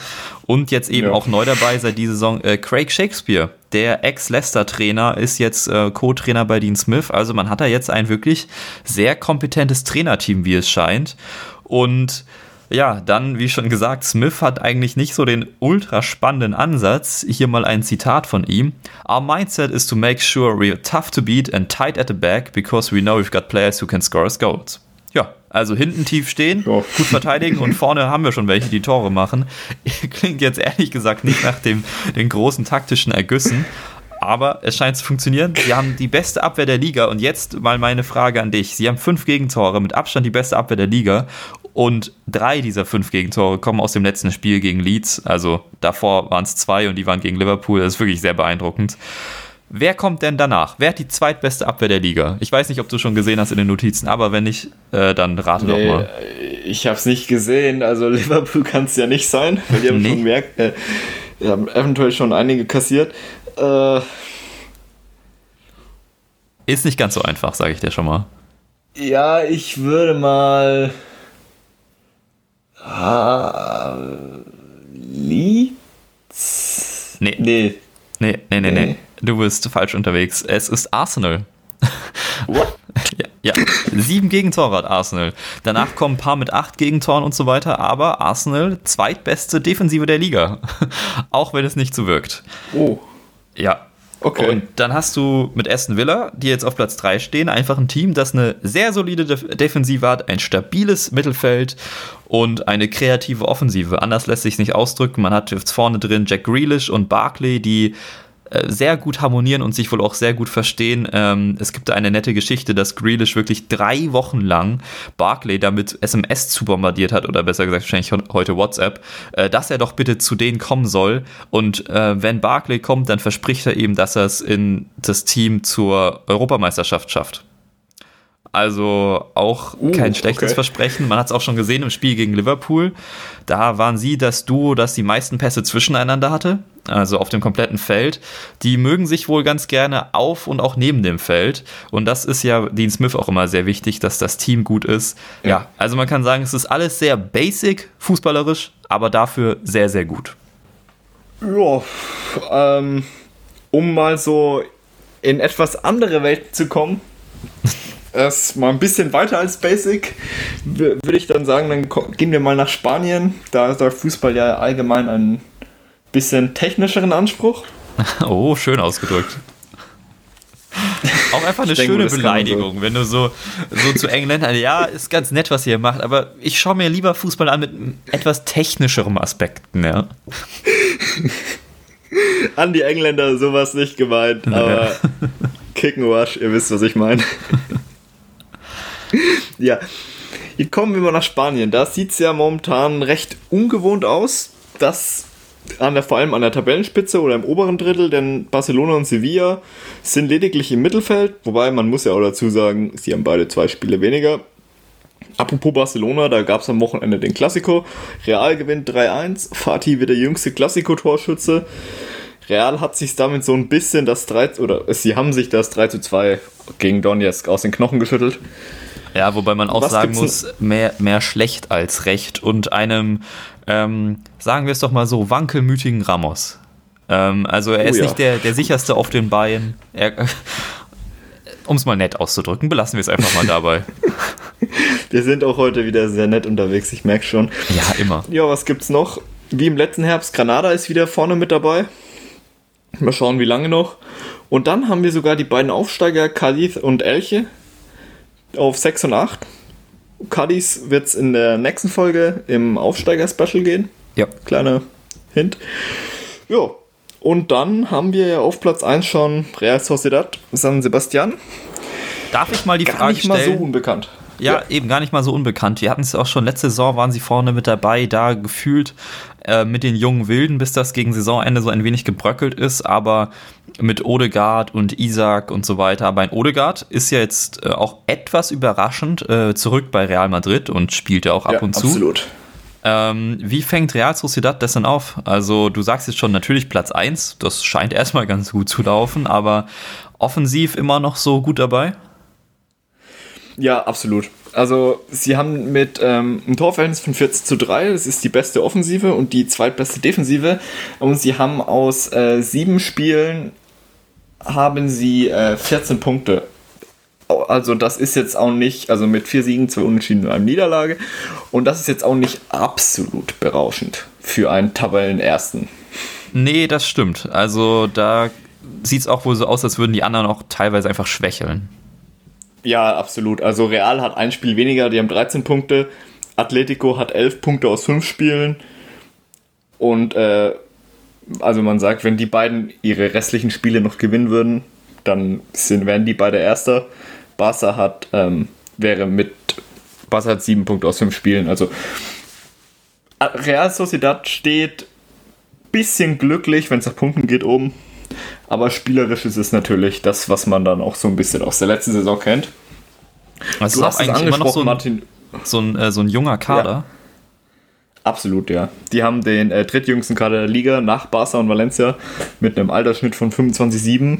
Und 0.46 0.70
jetzt 0.70 0.90
eben 0.90 1.08
ja. 1.08 1.12
auch 1.12 1.26
neu 1.26 1.44
dabei 1.44 1.78
seit 1.78 1.98
dieser 1.98 2.12
Saison 2.12 2.40
äh, 2.40 2.58
Craig 2.58 2.90
Shakespeare. 2.90 3.50
Der 3.72 4.02
Ex-Leicester-Trainer 4.04 5.18
ist 5.18 5.38
jetzt 5.38 5.68
äh, 5.68 5.90
Co-Trainer 5.90 6.44
bei 6.46 6.58
Dean 6.58 6.74
Smith. 6.74 7.10
Also 7.10 7.34
man 7.34 7.50
hat 7.50 7.60
da 7.60 7.66
jetzt 7.66 7.90
ein 7.90 8.08
wirklich 8.08 8.48
sehr 8.82 9.14
kompetentes 9.14 9.84
Trainerteam, 9.84 10.44
wie 10.44 10.54
es 10.54 10.68
scheint. 10.68 11.16
Und 11.64 12.24
ja, 12.70 13.00
dann, 13.00 13.38
wie 13.38 13.48
schon 13.48 13.68
gesagt, 13.68 14.04
Smith 14.04 14.42
hat 14.42 14.60
eigentlich 14.60 14.96
nicht 14.96 15.14
so 15.14 15.24
den 15.24 15.46
ultra 15.58 16.02
spannenden 16.02 16.54
Ansatz. 16.54 17.24
Hier 17.28 17.48
mal 17.48 17.64
ein 17.64 17.82
Zitat 17.82 18.26
von 18.26 18.44
ihm. 18.44 18.72
Our 19.08 19.20
mindset 19.20 19.70
is 19.70 19.86
to 19.86 19.96
make 19.96 20.20
sure 20.20 20.56
we're 20.56 20.82
tough 20.82 21.10
to 21.12 21.22
beat 21.22 21.52
and 21.54 21.70
tight 21.70 21.98
at 21.98 22.08
the 22.08 22.14
back 22.14 22.52
because 22.52 22.94
we 22.94 23.00
know 23.00 23.18
we've 23.18 23.30
got 23.30 23.48
players 23.48 23.80
who 23.80 23.86
can 23.86 24.02
score 24.02 24.24
us 24.24 24.38
goals. 24.38 24.80
Ja, 25.14 25.32
also 25.48 25.74
hinten 25.74 26.04
tief 26.04 26.28
stehen, 26.28 26.64
ja. 26.66 26.84
gut 26.96 27.06
verteidigen 27.06 27.58
und 27.58 27.72
vorne 27.72 28.08
haben 28.08 28.24
wir 28.24 28.32
schon 28.32 28.48
welche, 28.48 28.68
die 28.68 28.82
Tore 28.82 29.10
machen. 29.10 29.46
Klingt 30.10 30.42
jetzt 30.42 30.58
ehrlich 30.58 30.90
gesagt 30.90 31.24
nicht 31.24 31.42
nach 31.42 31.58
dem, 31.60 31.84
den 32.14 32.28
großen 32.28 32.66
taktischen 32.66 33.12
Ergüssen, 33.12 33.64
aber 34.20 34.60
es 34.62 34.76
scheint 34.76 34.98
zu 34.98 35.04
funktionieren. 35.04 35.54
Sie 35.56 35.72
haben 35.72 35.96
die 35.96 36.08
beste 36.08 36.42
Abwehr 36.42 36.66
der 36.66 36.76
Liga 36.76 37.06
und 37.06 37.20
jetzt 37.20 37.60
mal 37.60 37.78
meine 37.78 38.04
Frage 38.04 38.42
an 38.42 38.50
dich. 38.50 38.76
Sie 38.76 38.86
haben 38.88 38.98
fünf 38.98 39.24
Gegentore, 39.24 39.80
mit 39.80 39.94
Abstand 39.94 40.26
die 40.26 40.30
beste 40.30 40.58
Abwehr 40.58 40.76
der 40.76 40.86
Liga 40.86 41.26
und 41.78 42.12
drei 42.26 42.60
dieser 42.60 42.84
fünf 42.84 43.12
Gegentore 43.12 43.58
kommen 43.58 43.78
aus 43.78 43.92
dem 43.92 44.02
letzten 44.02 44.32
Spiel 44.32 44.58
gegen 44.58 44.80
Leeds. 44.80 45.24
Also 45.24 45.60
davor 45.80 46.28
waren 46.28 46.42
es 46.42 46.56
zwei 46.56 46.88
und 46.88 46.96
die 46.96 47.06
waren 47.06 47.20
gegen 47.20 47.36
Liverpool. 47.36 47.78
Das 47.78 47.94
ist 47.94 48.00
wirklich 48.00 48.20
sehr 48.20 48.34
beeindruckend. 48.34 48.98
Wer 49.70 49.94
kommt 49.94 50.22
denn 50.22 50.36
danach? 50.36 50.74
Wer 50.78 50.88
hat 50.88 50.98
die 50.98 51.06
zweitbeste 51.06 51.68
Abwehr 51.68 51.86
der 51.86 52.00
Liga? 52.00 52.36
Ich 52.40 52.50
weiß 52.50 52.68
nicht, 52.68 52.80
ob 52.80 52.88
du 52.88 52.98
schon 52.98 53.14
gesehen 53.14 53.38
hast 53.38 53.52
in 53.52 53.58
den 53.58 53.68
Notizen, 53.68 54.08
aber 54.08 54.32
wenn 54.32 54.42
nicht, 54.42 54.70
äh, 54.90 55.14
dann 55.14 55.38
rate 55.38 55.66
nee, 55.66 55.86
doch 55.86 55.94
mal. 55.94 56.10
Ich 56.64 56.88
habe 56.88 56.96
es 56.96 57.06
nicht 57.06 57.28
gesehen. 57.28 57.84
Also 57.84 58.08
Liverpool 58.08 58.64
kann 58.64 58.86
es 58.86 58.96
ja 58.96 59.06
nicht 59.06 59.28
sein, 59.28 59.62
weil 59.68 59.80
die 59.80 59.88
haben 59.90 60.02
nee. 60.02 60.08
schon 60.08 60.24
mehr, 60.24 60.42
äh, 60.58 60.72
haben 61.44 61.68
eventuell 61.68 62.10
schon 62.10 62.32
einige 62.32 62.64
kassiert. 62.64 63.14
Äh, 63.56 64.00
Ist 66.66 66.84
nicht 66.84 66.98
ganz 66.98 67.14
so 67.14 67.22
einfach, 67.22 67.54
sage 67.54 67.70
ich 67.70 67.78
dir 67.78 67.92
schon 67.92 68.06
mal. 68.06 68.26
Ja, 68.96 69.44
ich 69.44 69.78
würde 69.78 70.14
mal 70.14 70.90
Leeds? 76.28 77.16
Nee. 77.20 77.36
Nee. 77.38 77.74
Nee, 78.20 78.38
nee, 78.50 78.60
nee, 78.60 78.70
nee. 78.70 78.96
Du 79.20 79.36
bist 79.38 79.68
falsch 79.68 79.94
unterwegs. 79.94 80.42
Es 80.42 80.68
ist 80.68 80.92
Arsenal. 80.92 81.44
What? 82.46 82.76
ja, 83.16 83.26
Ja, 83.42 83.54
sieben 83.94 84.28
Gegentore 84.28 84.76
hat 84.76 84.84
Arsenal. 84.84 85.32
Danach 85.62 85.94
kommen 85.94 86.14
ein 86.14 86.18
paar 86.18 86.36
mit 86.36 86.52
acht 86.52 86.78
Gegentoren 86.78 87.22
und 87.24 87.34
so 87.34 87.46
weiter, 87.46 87.78
aber 87.78 88.20
Arsenal 88.20 88.78
zweitbeste 88.84 89.60
Defensive 89.60 90.06
der 90.06 90.18
Liga. 90.18 90.58
Auch 91.30 91.54
wenn 91.54 91.64
es 91.64 91.76
nicht 91.76 91.94
so 91.94 92.06
wirkt. 92.06 92.42
Oh. 92.74 92.98
Ja. 93.56 93.87
Okay. 94.20 94.50
Und 94.50 94.64
dann 94.76 94.92
hast 94.92 95.16
du 95.16 95.50
mit 95.54 95.70
Aston 95.70 95.96
Villa, 95.96 96.32
die 96.34 96.48
jetzt 96.48 96.64
auf 96.64 96.74
Platz 96.74 96.96
3 96.96 97.20
stehen, 97.20 97.48
einfach 97.48 97.78
ein 97.78 97.86
Team, 97.86 98.14
das 98.14 98.34
eine 98.34 98.56
sehr 98.62 98.92
solide 98.92 99.24
Def 99.24 99.46
Defensive 99.46 100.06
hat, 100.06 100.28
ein 100.28 100.40
stabiles 100.40 101.12
Mittelfeld 101.12 101.76
und 102.26 102.66
eine 102.66 102.88
kreative 102.88 103.46
Offensive. 103.46 104.02
Anders 104.02 104.26
lässt 104.26 104.42
sich 104.42 104.58
nicht 104.58 104.74
ausdrücken. 104.74 105.22
Man 105.22 105.32
hat 105.32 105.52
jetzt 105.52 105.70
vorne 105.70 106.00
drin 106.00 106.24
Jack 106.26 106.44
Grealish 106.44 106.90
und 106.90 107.08
Barkley, 107.08 107.60
die 107.60 107.94
sehr 108.66 108.96
gut 108.96 109.20
harmonieren 109.20 109.62
und 109.62 109.74
sich 109.74 109.90
wohl 109.92 110.00
auch 110.00 110.14
sehr 110.14 110.34
gut 110.34 110.48
verstehen. 110.48 111.08
Ähm, 111.12 111.56
es 111.58 111.72
gibt 111.72 111.90
eine 111.90 112.10
nette 112.10 112.34
Geschichte, 112.34 112.74
dass 112.74 112.96
Grealish 112.96 113.36
wirklich 113.36 113.68
drei 113.68 114.12
Wochen 114.12 114.40
lang 114.40 114.80
Barclay 115.16 115.58
damit 115.58 115.98
SMS 116.00 116.48
zu 116.48 116.64
bombardiert 116.64 117.12
hat, 117.12 117.28
oder 117.28 117.42
besser 117.42 117.66
gesagt 117.66 117.84
wahrscheinlich 117.84 118.12
heute 118.32 118.56
WhatsApp, 118.56 119.02
äh, 119.32 119.50
dass 119.50 119.70
er 119.70 119.78
doch 119.78 119.92
bitte 119.92 120.18
zu 120.18 120.34
denen 120.34 120.58
kommen 120.58 120.86
soll. 120.86 121.24
Und 121.50 121.88
äh, 121.88 122.22
wenn 122.22 122.40
Barclay 122.40 122.78
kommt, 122.78 123.08
dann 123.08 123.18
verspricht 123.18 123.66
er 123.66 123.76
ihm, 123.76 123.94
dass 123.94 124.16
er 124.16 124.24
es 124.24 124.40
in 124.40 124.86
das 124.96 125.24
Team 125.24 125.62
zur 125.62 126.22
Europameisterschaft 126.26 127.10
schafft. 127.10 127.44
Also 128.52 129.26
auch 129.34 129.74
uh, 129.78 129.90
kein 129.90 130.14
schlechtes 130.14 130.50
okay. 130.50 130.54
Versprechen. 130.54 131.08
Man 131.08 131.18
hat 131.18 131.26
es 131.26 131.32
auch 131.32 131.40
schon 131.40 131.56
gesehen 131.56 131.82
im 131.82 131.90
Spiel 131.90 132.14
gegen 132.14 132.32
Liverpool. 132.32 132.92
Da 133.46 133.78
waren 133.78 133.98
sie 133.98 134.16
das 134.16 134.44
Duo, 134.44 134.74
das 134.74 134.94
die 134.94 135.02
meisten 135.02 135.38
Pässe 135.38 135.62
zwischeneinander 135.62 136.30
hatte, 136.30 136.60
also 136.86 137.18
auf 137.18 137.28
dem 137.28 137.40
kompletten 137.40 137.78
Feld. 137.78 138.20
Die 138.62 138.76
mögen 138.76 139.06
sich 139.06 139.28
wohl 139.28 139.44
ganz 139.44 139.68
gerne 139.68 140.14
auf 140.14 140.46
und 140.46 140.60
auch 140.60 140.76
neben 140.76 141.02
dem 141.02 141.18
Feld. 141.18 141.64
Und 141.90 142.06
das 142.06 142.24
ist 142.24 142.42
ja 142.42 142.68
Dean 142.68 142.90
Smith 142.90 143.14
auch 143.14 143.28
immer 143.28 143.48
sehr 143.48 143.66
wichtig, 143.66 144.00
dass 144.00 144.18
das 144.18 144.38
Team 144.38 144.64
gut 144.64 144.84
ist. 144.84 145.18
Ja, 145.42 145.50
ja 145.50 145.66
also 145.76 145.96
man 145.96 146.06
kann 146.06 146.24
sagen, 146.24 146.42
es 146.42 146.54
ist 146.54 146.66
alles 146.66 146.98
sehr 146.98 147.16
basic, 147.16 147.90
fußballerisch, 147.98 148.72
aber 148.88 149.10
dafür 149.10 149.58
sehr, 149.62 149.88
sehr 149.88 150.04
gut. 150.06 150.36
Ja, 151.42 151.82
ähm, 152.50 153.04
um 153.70 153.94
mal 153.94 154.16
so 154.18 154.62
in 155.20 155.40
etwas 155.40 155.84
andere 155.84 156.22
Welten 156.22 156.52
zu 156.52 156.66
kommen 156.66 157.00
erst 158.12 158.56
mal 158.56 158.70
ein 158.70 158.78
bisschen 158.78 159.12
weiter 159.12 159.38
als 159.38 159.58
Basic, 159.58 160.14
würde 160.64 161.16
ich 161.16 161.26
dann 161.26 161.44
sagen, 161.44 161.68
dann 161.68 161.88
gehen 162.16 162.32
wir 162.32 162.40
mal 162.40 162.56
nach 162.56 162.68
Spanien. 162.68 163.34
Da 163.50 163.70
ist 163.70 163.80
der 163.80 163.90
Fußball 163.90 164.34
ja 164.34 164.58
allgemein 164.58 165.08
einen 165.08 165.40
bisschen 166.12 166.54
technischeren 166.54 167.12
Anspruch. 167.12 167.64
Oh, 168.24 168.54
schön 168.54 168.78
ausgedrückt. 168.78 169.36
Auch 171.32 171.44
einfach 171.44 171.64
eine 171.64 171.74
denke, 171.74 171.92
schöne 171.92 172.06
Beleidigung, 172.06 172.76
so. 172.76 172.82
wenn 172.82 172.94
du 172.94 173.04
so, 173.04 173.32
so 173.70 173.92
zu 173.92 174.06
Engländern, 174.06 174.54
ja, 174.54 174.84
ist 174.84 175.10
ganz 175.10 175.32
nett, 175.32 175.50
was 175.50 175.66
ihr 175.66 175.78
macht, 175.78 176.00
aber 176.00 176.34
ich 176.40 176.60
schaue 176.60 176.76
mir 176.76 176.88
lieber 176.88 177.14
Fußball 177.14 177.48
an 177.48 177.60
mit 177.60 177.72
etwas 178.12 178.44
technischerem 178.44 179.18
Aspekten, 179.18 179.82
ja. 179.82 180.06
an 182.56 182.72
die 182.72 182.82
Engländer 182.82 183.36
sowas 183.36 183.74
nicht 183.74 183.96
gemeint, 183.96 184.46
aber 184.46 184.94
Kickenwash, 185.74 186.36
ihr 186.36 186.52
wisst, 186.52 186.70
was 186.70 186.82
ich 186.82 186.94
meine. 186.94 187.22
ja. 189.58 189.78
Jetzt 190.56 190.72
kommen 190.72 190.94
wir 190.94 191.00
mal 191.00 191.12
nach 191.12 191.22
Spanien. 191.22 191.70
Da 191.70 191.86
sieht 191.86 192.10
es 192.10 192.18
ja 192.18 192.32
momentan 192.32 193.02
recht 193.02 193.36
ungewohnt 193.50 194.04
aus, 194.04 194.50
dass 194.78 195.26
an 195.78 195.94
der, 195.94 196.02
vor 196.02 196.18
allem 196.18 196.34
an 196.34 196.42
der 196.42 196.52
Tabellenspitze 196.52 197.20
oder 197.20 197.34
im 197.34 197.44
oberen 197.44 197.78
Drittel, 197.78 198.10
denn 198.10 198.46
Barcelona 198.50 198.94
und 198.94 199.06
Sevilla 199.06 199.60
sind 200.02 200.28
lediglich 200.28 200.72
im 200.72 200.82
Mittelfeld, 200.82 201.34
wobei 201.44 201.70
man 201.70 201.88
muss 201.88 202.04
ja 202.04 202.12
auch 202.12 202.20
dazu 202.20 202.48
sagen, 202.50 202.92
sie 202.96 203.12
haben 203.12 203.24
beide 203.24 203.48
zwei 203.48 203.68
Spiele 203.68 204.00
weniger. 204.00 204.40
Apropos 205.36 205.72
Barcelona, 205.72 206.28
da 206.28 206.42
gab 206.42 206.62
es 206.62 206.68
am 206.68 206.80
Wochenende 206.80 207.18
den 207.18 207.34
Klassiko. 207.34 207.84
Real 208.26 208.56
gewinnt 208.56 208.90
3-1. 208.90 209.54
Fatih 209.54 210.00
wird 210.00 210.10
der 210.10 210.16
jüngste 210.16 210.52
Klassiko-Torschütze. 210.52 211.64
Real 212.48 212.80
hat 212.80 212.96
sich 212.96 213.14
damit 213.14 213.44
so 213.44 213.54
ein 213.54 213.68
bisschen 213.68 214.06
das 214.06 214.26
3 214.26 214.58
oder 214.58 214.92
sie 214.92 215.16
haben 215.16 215.32
sich 215.32 215.48
das 215.48 215.70
3 215.70 215.88
2 215.88 216.40
gegen 216.78 217.02
Donetsk 217.02 217.48
aus 217.48 217.62
den 217.62 217.70
Knochen 217.70 218.00
geschüttelt. 218.00 218.38
Ja, 219.14 219.34
wobei 219.34 219.54
man 219.54 219.70
auch 219.70 219.82
Was 219.82 219.92
sagen 219.92 220.14
muss, 220.14 220.46
mehr, 220.58 220.94
mehr 220.98 221.20
schlecht 221.20 221.70
als 221.70 222.06
recht 222.06 222.42
und 222.42 222.72
einem, 222.72 223.22
ähm, 223.66 224.20
sagen 224.38 224.66
wir 224.66 224.72
es 224.72 224.80
doch 224.80 224.90
mal 224.90 225.06
so, 225.06 225.30
wankelmütigen 225.30 226.02
Ramos. 226.02 226.58
Ähm, 227.08 227.46
also 227.46 227.72
er 227.72 227.84
oh, 227.84 227.88
ist 227.88 227.96
ja. 227.96 228.04
nicht 228.04 228.18
der, 228.18 228.38
der 228.38 228.54
sicherste 228.54 228.94
auf 228.94 229.10
den 229.10 229.28
Beinen. 229.28 229.74
um 231.66 231.76
es 231.76 231.84
mal 231.84 231.96
nett 231.96 232.18
auszudrücken, 232.20 232.68
belassen 232.68 232.96
wir 232.96 233.00
es 233.00 233.08
einfach 233.08 233.34
mal 233.34 233.46
dabei. 233.46 233.84
wir 235.10 235.22
sind 235.22 235.44
auch 235.44 235.56
heute 235.56 235.84
wieder 235.84 236.08
sehr 236.08 236.26
nett 236.26 236.46
unterwegs, 236.46 236.92
ich 236.92 237.04
merke 237.04 237.24
schon. 237.24 237.50
Ja, 237.68 237.94
immer. 237.98 238.24
Ja, 238.30 238.48
was 238.48 238.64
gibt's 238.64 238.88
noch? 238.88 239.20
Wie 239.50 239.66
im 239.66 239.76
letzten 239.76 240.04
Herbst, 240.04 240.34
Granada 240.34 240.72
ist 240.72 240.88
wieder 240.88 241.06
vorne 241.06 241.36
mit 241.36 241.52
dabei. 241.52 241.86
Mal 243.00 243.12
schauen, 243.12 243.38
wie 243.38 243.44
lange 243.44 243.68
noch. 243.68 243.96
Und 244.48 244.66
dann 244.66 244.88
haben 244.88 245.02
wir 245.02 245.12
sogar 245.12 245.36
die 245.36 245.44
beiden 245.44 245.70
Aufsteiger, 245.70 246.28
Cadiz 246.28 246.76
und 246.76 247.02
Elche, 247.02 247.44
auf 248.56 248.78
6 248.78 249.04
und 249.04 249.12
8. 249.12 249.40
Cadiz 250.30 250.82
wird 250.88 251.06
es 251.06 251.14
in 251.14 251.32
der 251.32 251.58
nächsten 251.58 251.88
Folge 251.88 252.42
im 252.46 252.76
Aufsteiger-Special 252.76 253.62
gehen. 253.62 253.88
Ja. 254.16 254.26
Kleiner 254.44 254.82
Hint. 255.32 255.58
Ja. 256.48 256.70
Und 257.20 257.50
dann 257.50 257.90
haben 257.90 258.12
wir 258.12 258.26
ja 258.26 258.38
auf 258.40 258.60
Platz 258.60 258.82
1 258.82 259.04
schon 259.04 259.44
Real 259.60 259.80
Sociedad, 259.80 260.38
San 260.52 260.82
Sebastian. 260.82 261.34
Darf 262.32 262.52
ich 262.52 262.64
mal 262.64 262.78
die 262.78 262.84
Gar 262.84 262.96
Frage 262.96 263.14
nicht 263.14 263.24
stellen? 263.24 263.50
mal 263.50 263.58
so 263.58 263.64
unbekannt. 263.64 264.08
Ja, 264.38 264.52
ja, 264.52 264.62
eben 264.68 264.88
gar 264.88 265.00
nicht 265.00 265.12
mal 265.12 265.24
so 265.24 265.32
unbekannt. 265.32 265.80
Wir 265.82 265.90
hatten 265.90 266.02
es 266.02 266.14
auch 266.14 266.26
schon 266.26 266.44
letzte 266.44 266.70
Saison, 266.70 266.96
waren 266.96 267.10
sie 267.10 267.18
vorne 267.20 267.52
mit 267.52 267.66
dabei, 267.66 268.06
da 268.06 268.34
gefühlt 268.34 268.94
äh, 269.48 269.64
mit 269.64 269.82
den 269.82 269.96
jungen 269.96 270.28
Wilden, 270.28 270.58
bis 270.58 270.72
das 270.72 270.92
gegen 270.92 271.12
Saisonende 271.12 271.62
so 271.62 271.70
ein 271.70 271.82
wenig 271.82 272.04
gebröckelt 272.04 272.54
ist, 272.54 272.82
aber 272.82 273.30
mit 273.80 274.04
Odegaard 274.04 274.74
und 274.74 274.98
Isaac 274.98 275.50
und 275.50 275.64
so 275.64 275.78
weiter. 275.78 276.06
Aber 276.06 276.20
ein 276.20 276.30
Odegaard 276.30 276.86
ist 276.90 277.10
ja 277.10 277.18
jetzt 277.18 277.64
äh, 277.64 277.70
auch 277.70 277.98
etwas 278.06 278.50
überraschend 278.50 279.28
äh, 279.28 279.54
zurück 279.54 279.90
bei 279.90 280.04
Real 280.04 280.28
Madrid 280.28 280.70
und 280.70 280.92
spielt 280.92 281.24
ja 281.24 281.32
auch 281.32 281.46
ab 281.46 281.54
ja, 281.54 281.60
und 281.60 281.74
zu. 281.74 281.86
Absolut. 281.86 282.26
Ähm, 282.84 283.38
wie 283.40 283.62
fängt 283.62 283.94
Real 283.94 284.14
Sociedad 284.14 284.62
das 284.62 284.74
denn 284.74 284.84
auf? 284.84 285.18
Also, 285.24 285.68
du 285.68 285.82
sagst 285.82 286.06
jetzt 286.06 286.18
schon 286.18 286.30
natürlich 286.30 286.68
Platz 286.68 286.92
1, 286.92 287.38
das 287.38 287.64
scheint 287.64 287.92
erstmal 287.92 288.26
ganz 288.26 288.52
gut 288.52 288.68
zu 288.68 288.82
laufen, 288.82 289.26
aber 289.26 289.66
offensiv 290.18 290.76
immer 290.76 291.00
noch 291.00 291.16
so 291.16 291.42
gut 291.42 291.58
dabei? 291.58 291.94
Ja, 293.56 293.84
absolut. 293.84 294.30
Also, 294.58 295.04
sie 295.08 295.36
haben 295.36 295.70
mit 295.70 296.00
ähm, 296.02 296.42
einem 296.44 296.56
Torverhältnis 296.56 296.98
von 296.98 297.14
14 297.14 297.46
zu 297.46 297.56
3, 297.56 297.92
das 297.92 298.08
ist 298.08 298.24
die 298.24 298.28
beste 298.28 298.64
Offensive 298.64 299.14
und 299.14 299.32
die 299.32 299.46
zweitbeste 299.46 300.00
Defensive. 300.00 300.58
Und 300.98 301.14
sie 301.14 301.38
haben 301.38 301.60
aus 301.60 302.12
äh, 302.12 302.42
sieben 302.42 302.80
Spielen 302.80 303.52
haben 304.44 304.88
sie 304.88 305.28
äh, 305.28 305.56
14 305.56 306.00
Punkte. 306.00 306.42
Also, 307.28 307.76
das 307.76 307.98
ist 307.98 308.16
jetzt 308.16 308.36
auch 308.36 308.50
nicht, 308.50 308.90
also 308.90 309.06
mit 309.06 309.28
vier 309.28 309.44
Siegen, 309.44 309.68
zwei 309.68 309.82
Unentschieden 309.82 310.24
und 310.24 310.32
einer 310.32 310.44
Niederlage. 310.44 310.96
Und 311.52 311.64
das 311.64 311.78
ist 311.78 311.86
jetzt 311.86 312.02
auch 312.02 312.16
nicht 312.16 312.40
absolut 312.48 313.38
berauschend 313.38 314.06
für 314.18 314.50
einen 314.50 314.74
Tabellenersten. 314.74 315.68
Nee, 316.32 316.66
das 316.66 316.84
stimmt. 316.84 317.28
Also, 317.30 317.86
da 317.86 318.30
sieht 318.82 319.02
es 319.02 319.06
auch 319.06 319.24
wohl 319.24 319.36
so 319.36 319.46
aus, 319.46 319.62
als 319.62 319.78
würden 319.78 319.92
die 319.92 320.02
anderen 320.02 320.26
auch 320.26 320.42
teilweise 320.48 320.88
einfach 320.88 321.06
schwächeln. 321.06 321.68
Ja, 322.68 322.96
absolut. 322.96 323.40
Also 323.40 323.64
Real 323.64 324.02
hat 324.02 324.18
ein 324.18 324.30
Spiel 324.30 324.56
weniger, 324.56 324.90
die 324.90 324.98
haben 324.98 325.08
13 325.08 325.42
Punkte. 325.42 325.88
Atletico 326.36 326.98
hat 326.98 327.12
11 327.12 327.40
Punkte 327.40 327.68
aus 327.68 327.86
5 327.86 328.04
Spielen. 328.04 328.56
Und 329.78 330.14
äh, 330.14 330.52
also 331.40 331.62
man 331.62 331.78
sagt, 331.78 332.04
wenn 332.04 332.18
die 332.18 332.26
beiden 332.26 332.74
ihre 332.82 333.14
restlichen 333.14 333.50
Spiele 333.50 333.80
noch 333.80 333.96
gewinnen 333.96 334.28
würden, 334.28 334.64
dann 335.04 335.40
sind, 335.54 335.86
wären 335.86 336.04
die 336.04 336.12
beide 336.12 336.36
Erster. 336.36 336.84
Barca 337.38 337.74
hat, 337.74 338.06
ähm, 338.12 338.48
wäre 338.76 339.06
mit, 339.06 339.32
Barca 340.10 340.28
hat 340.32 340.42
7 340.42 340.66
Punkte 340.66 340.88
aus 340.88 340.98
5 340.98 341.16
Spielen. 341.16 341.48
Also 341.48 341.70
Real 343.18 343.70
Sociedad 343.70 344.28
steht 344.28 344.86
bisschen 345.72 346.18
glücklich, 346.18 346.70
wenn 346.70 346.80
es 346.80 346.86
nach 346.86 346.96
Punkten 346.96 347.26
geht, 347.26 347.44
oben. 347.44 347.72
Aber 348.48 348.70
spielerisch 348.70 349.24
ist 349.24 349.36
es 349.36 349.52
natürlich 349.52 350.02
das, 350.02 350.28
was 350.28 350.46
man 350.46 350.64
dann 350.64 350.80
auch 350.80 350.94
so 350.94 351.08
ein 351.08 351.16
bisschen 351.16 351.42
aus 351.42 351.58
der 351.58 351.68
letzten 351.68 351.92
Saison 351.92 352.18
kennt. 352.18 352.48
Das 353.60 353.74
du 353.74 353.80
ist 353.80 353.86
hast 353.86 354.00
eigentlich 354.00 354.26
immer 354.26 354.38
noch 354.38 354.48
so 354.48 354.60
ein, 354.60 354.66
Martin. 354.66 355.02
So 355.44 355.60
ein, 355.60 355.76
äh, 355.76 355.92
so 355.92 356.00
ein 356.00 356.08
junger 356.08 356.38
Kader. 356.38 356.70
Ja. 356.70 356.84
Absolut, 358.04 358.48
ja. 358.48 358.70
Die 358.92 359.02
haben 359.02 359.22
den 359.22 359.50
äh, 359.50 359.66
drittjüngsten 359.66 360.16
Kader 360.16 360.40
der 360.40 360.48
Liga 360.48 360.80
nach 360.80 361.06
Barca 361.06 361.38
und 361.38 361.48
Valencia 361.48 361.96
mit 362.40 362.58
einem 362.58 362.70
Altersschnitt 362.70 363.14
von 363.14 363.30
25,7. 363.30 364.18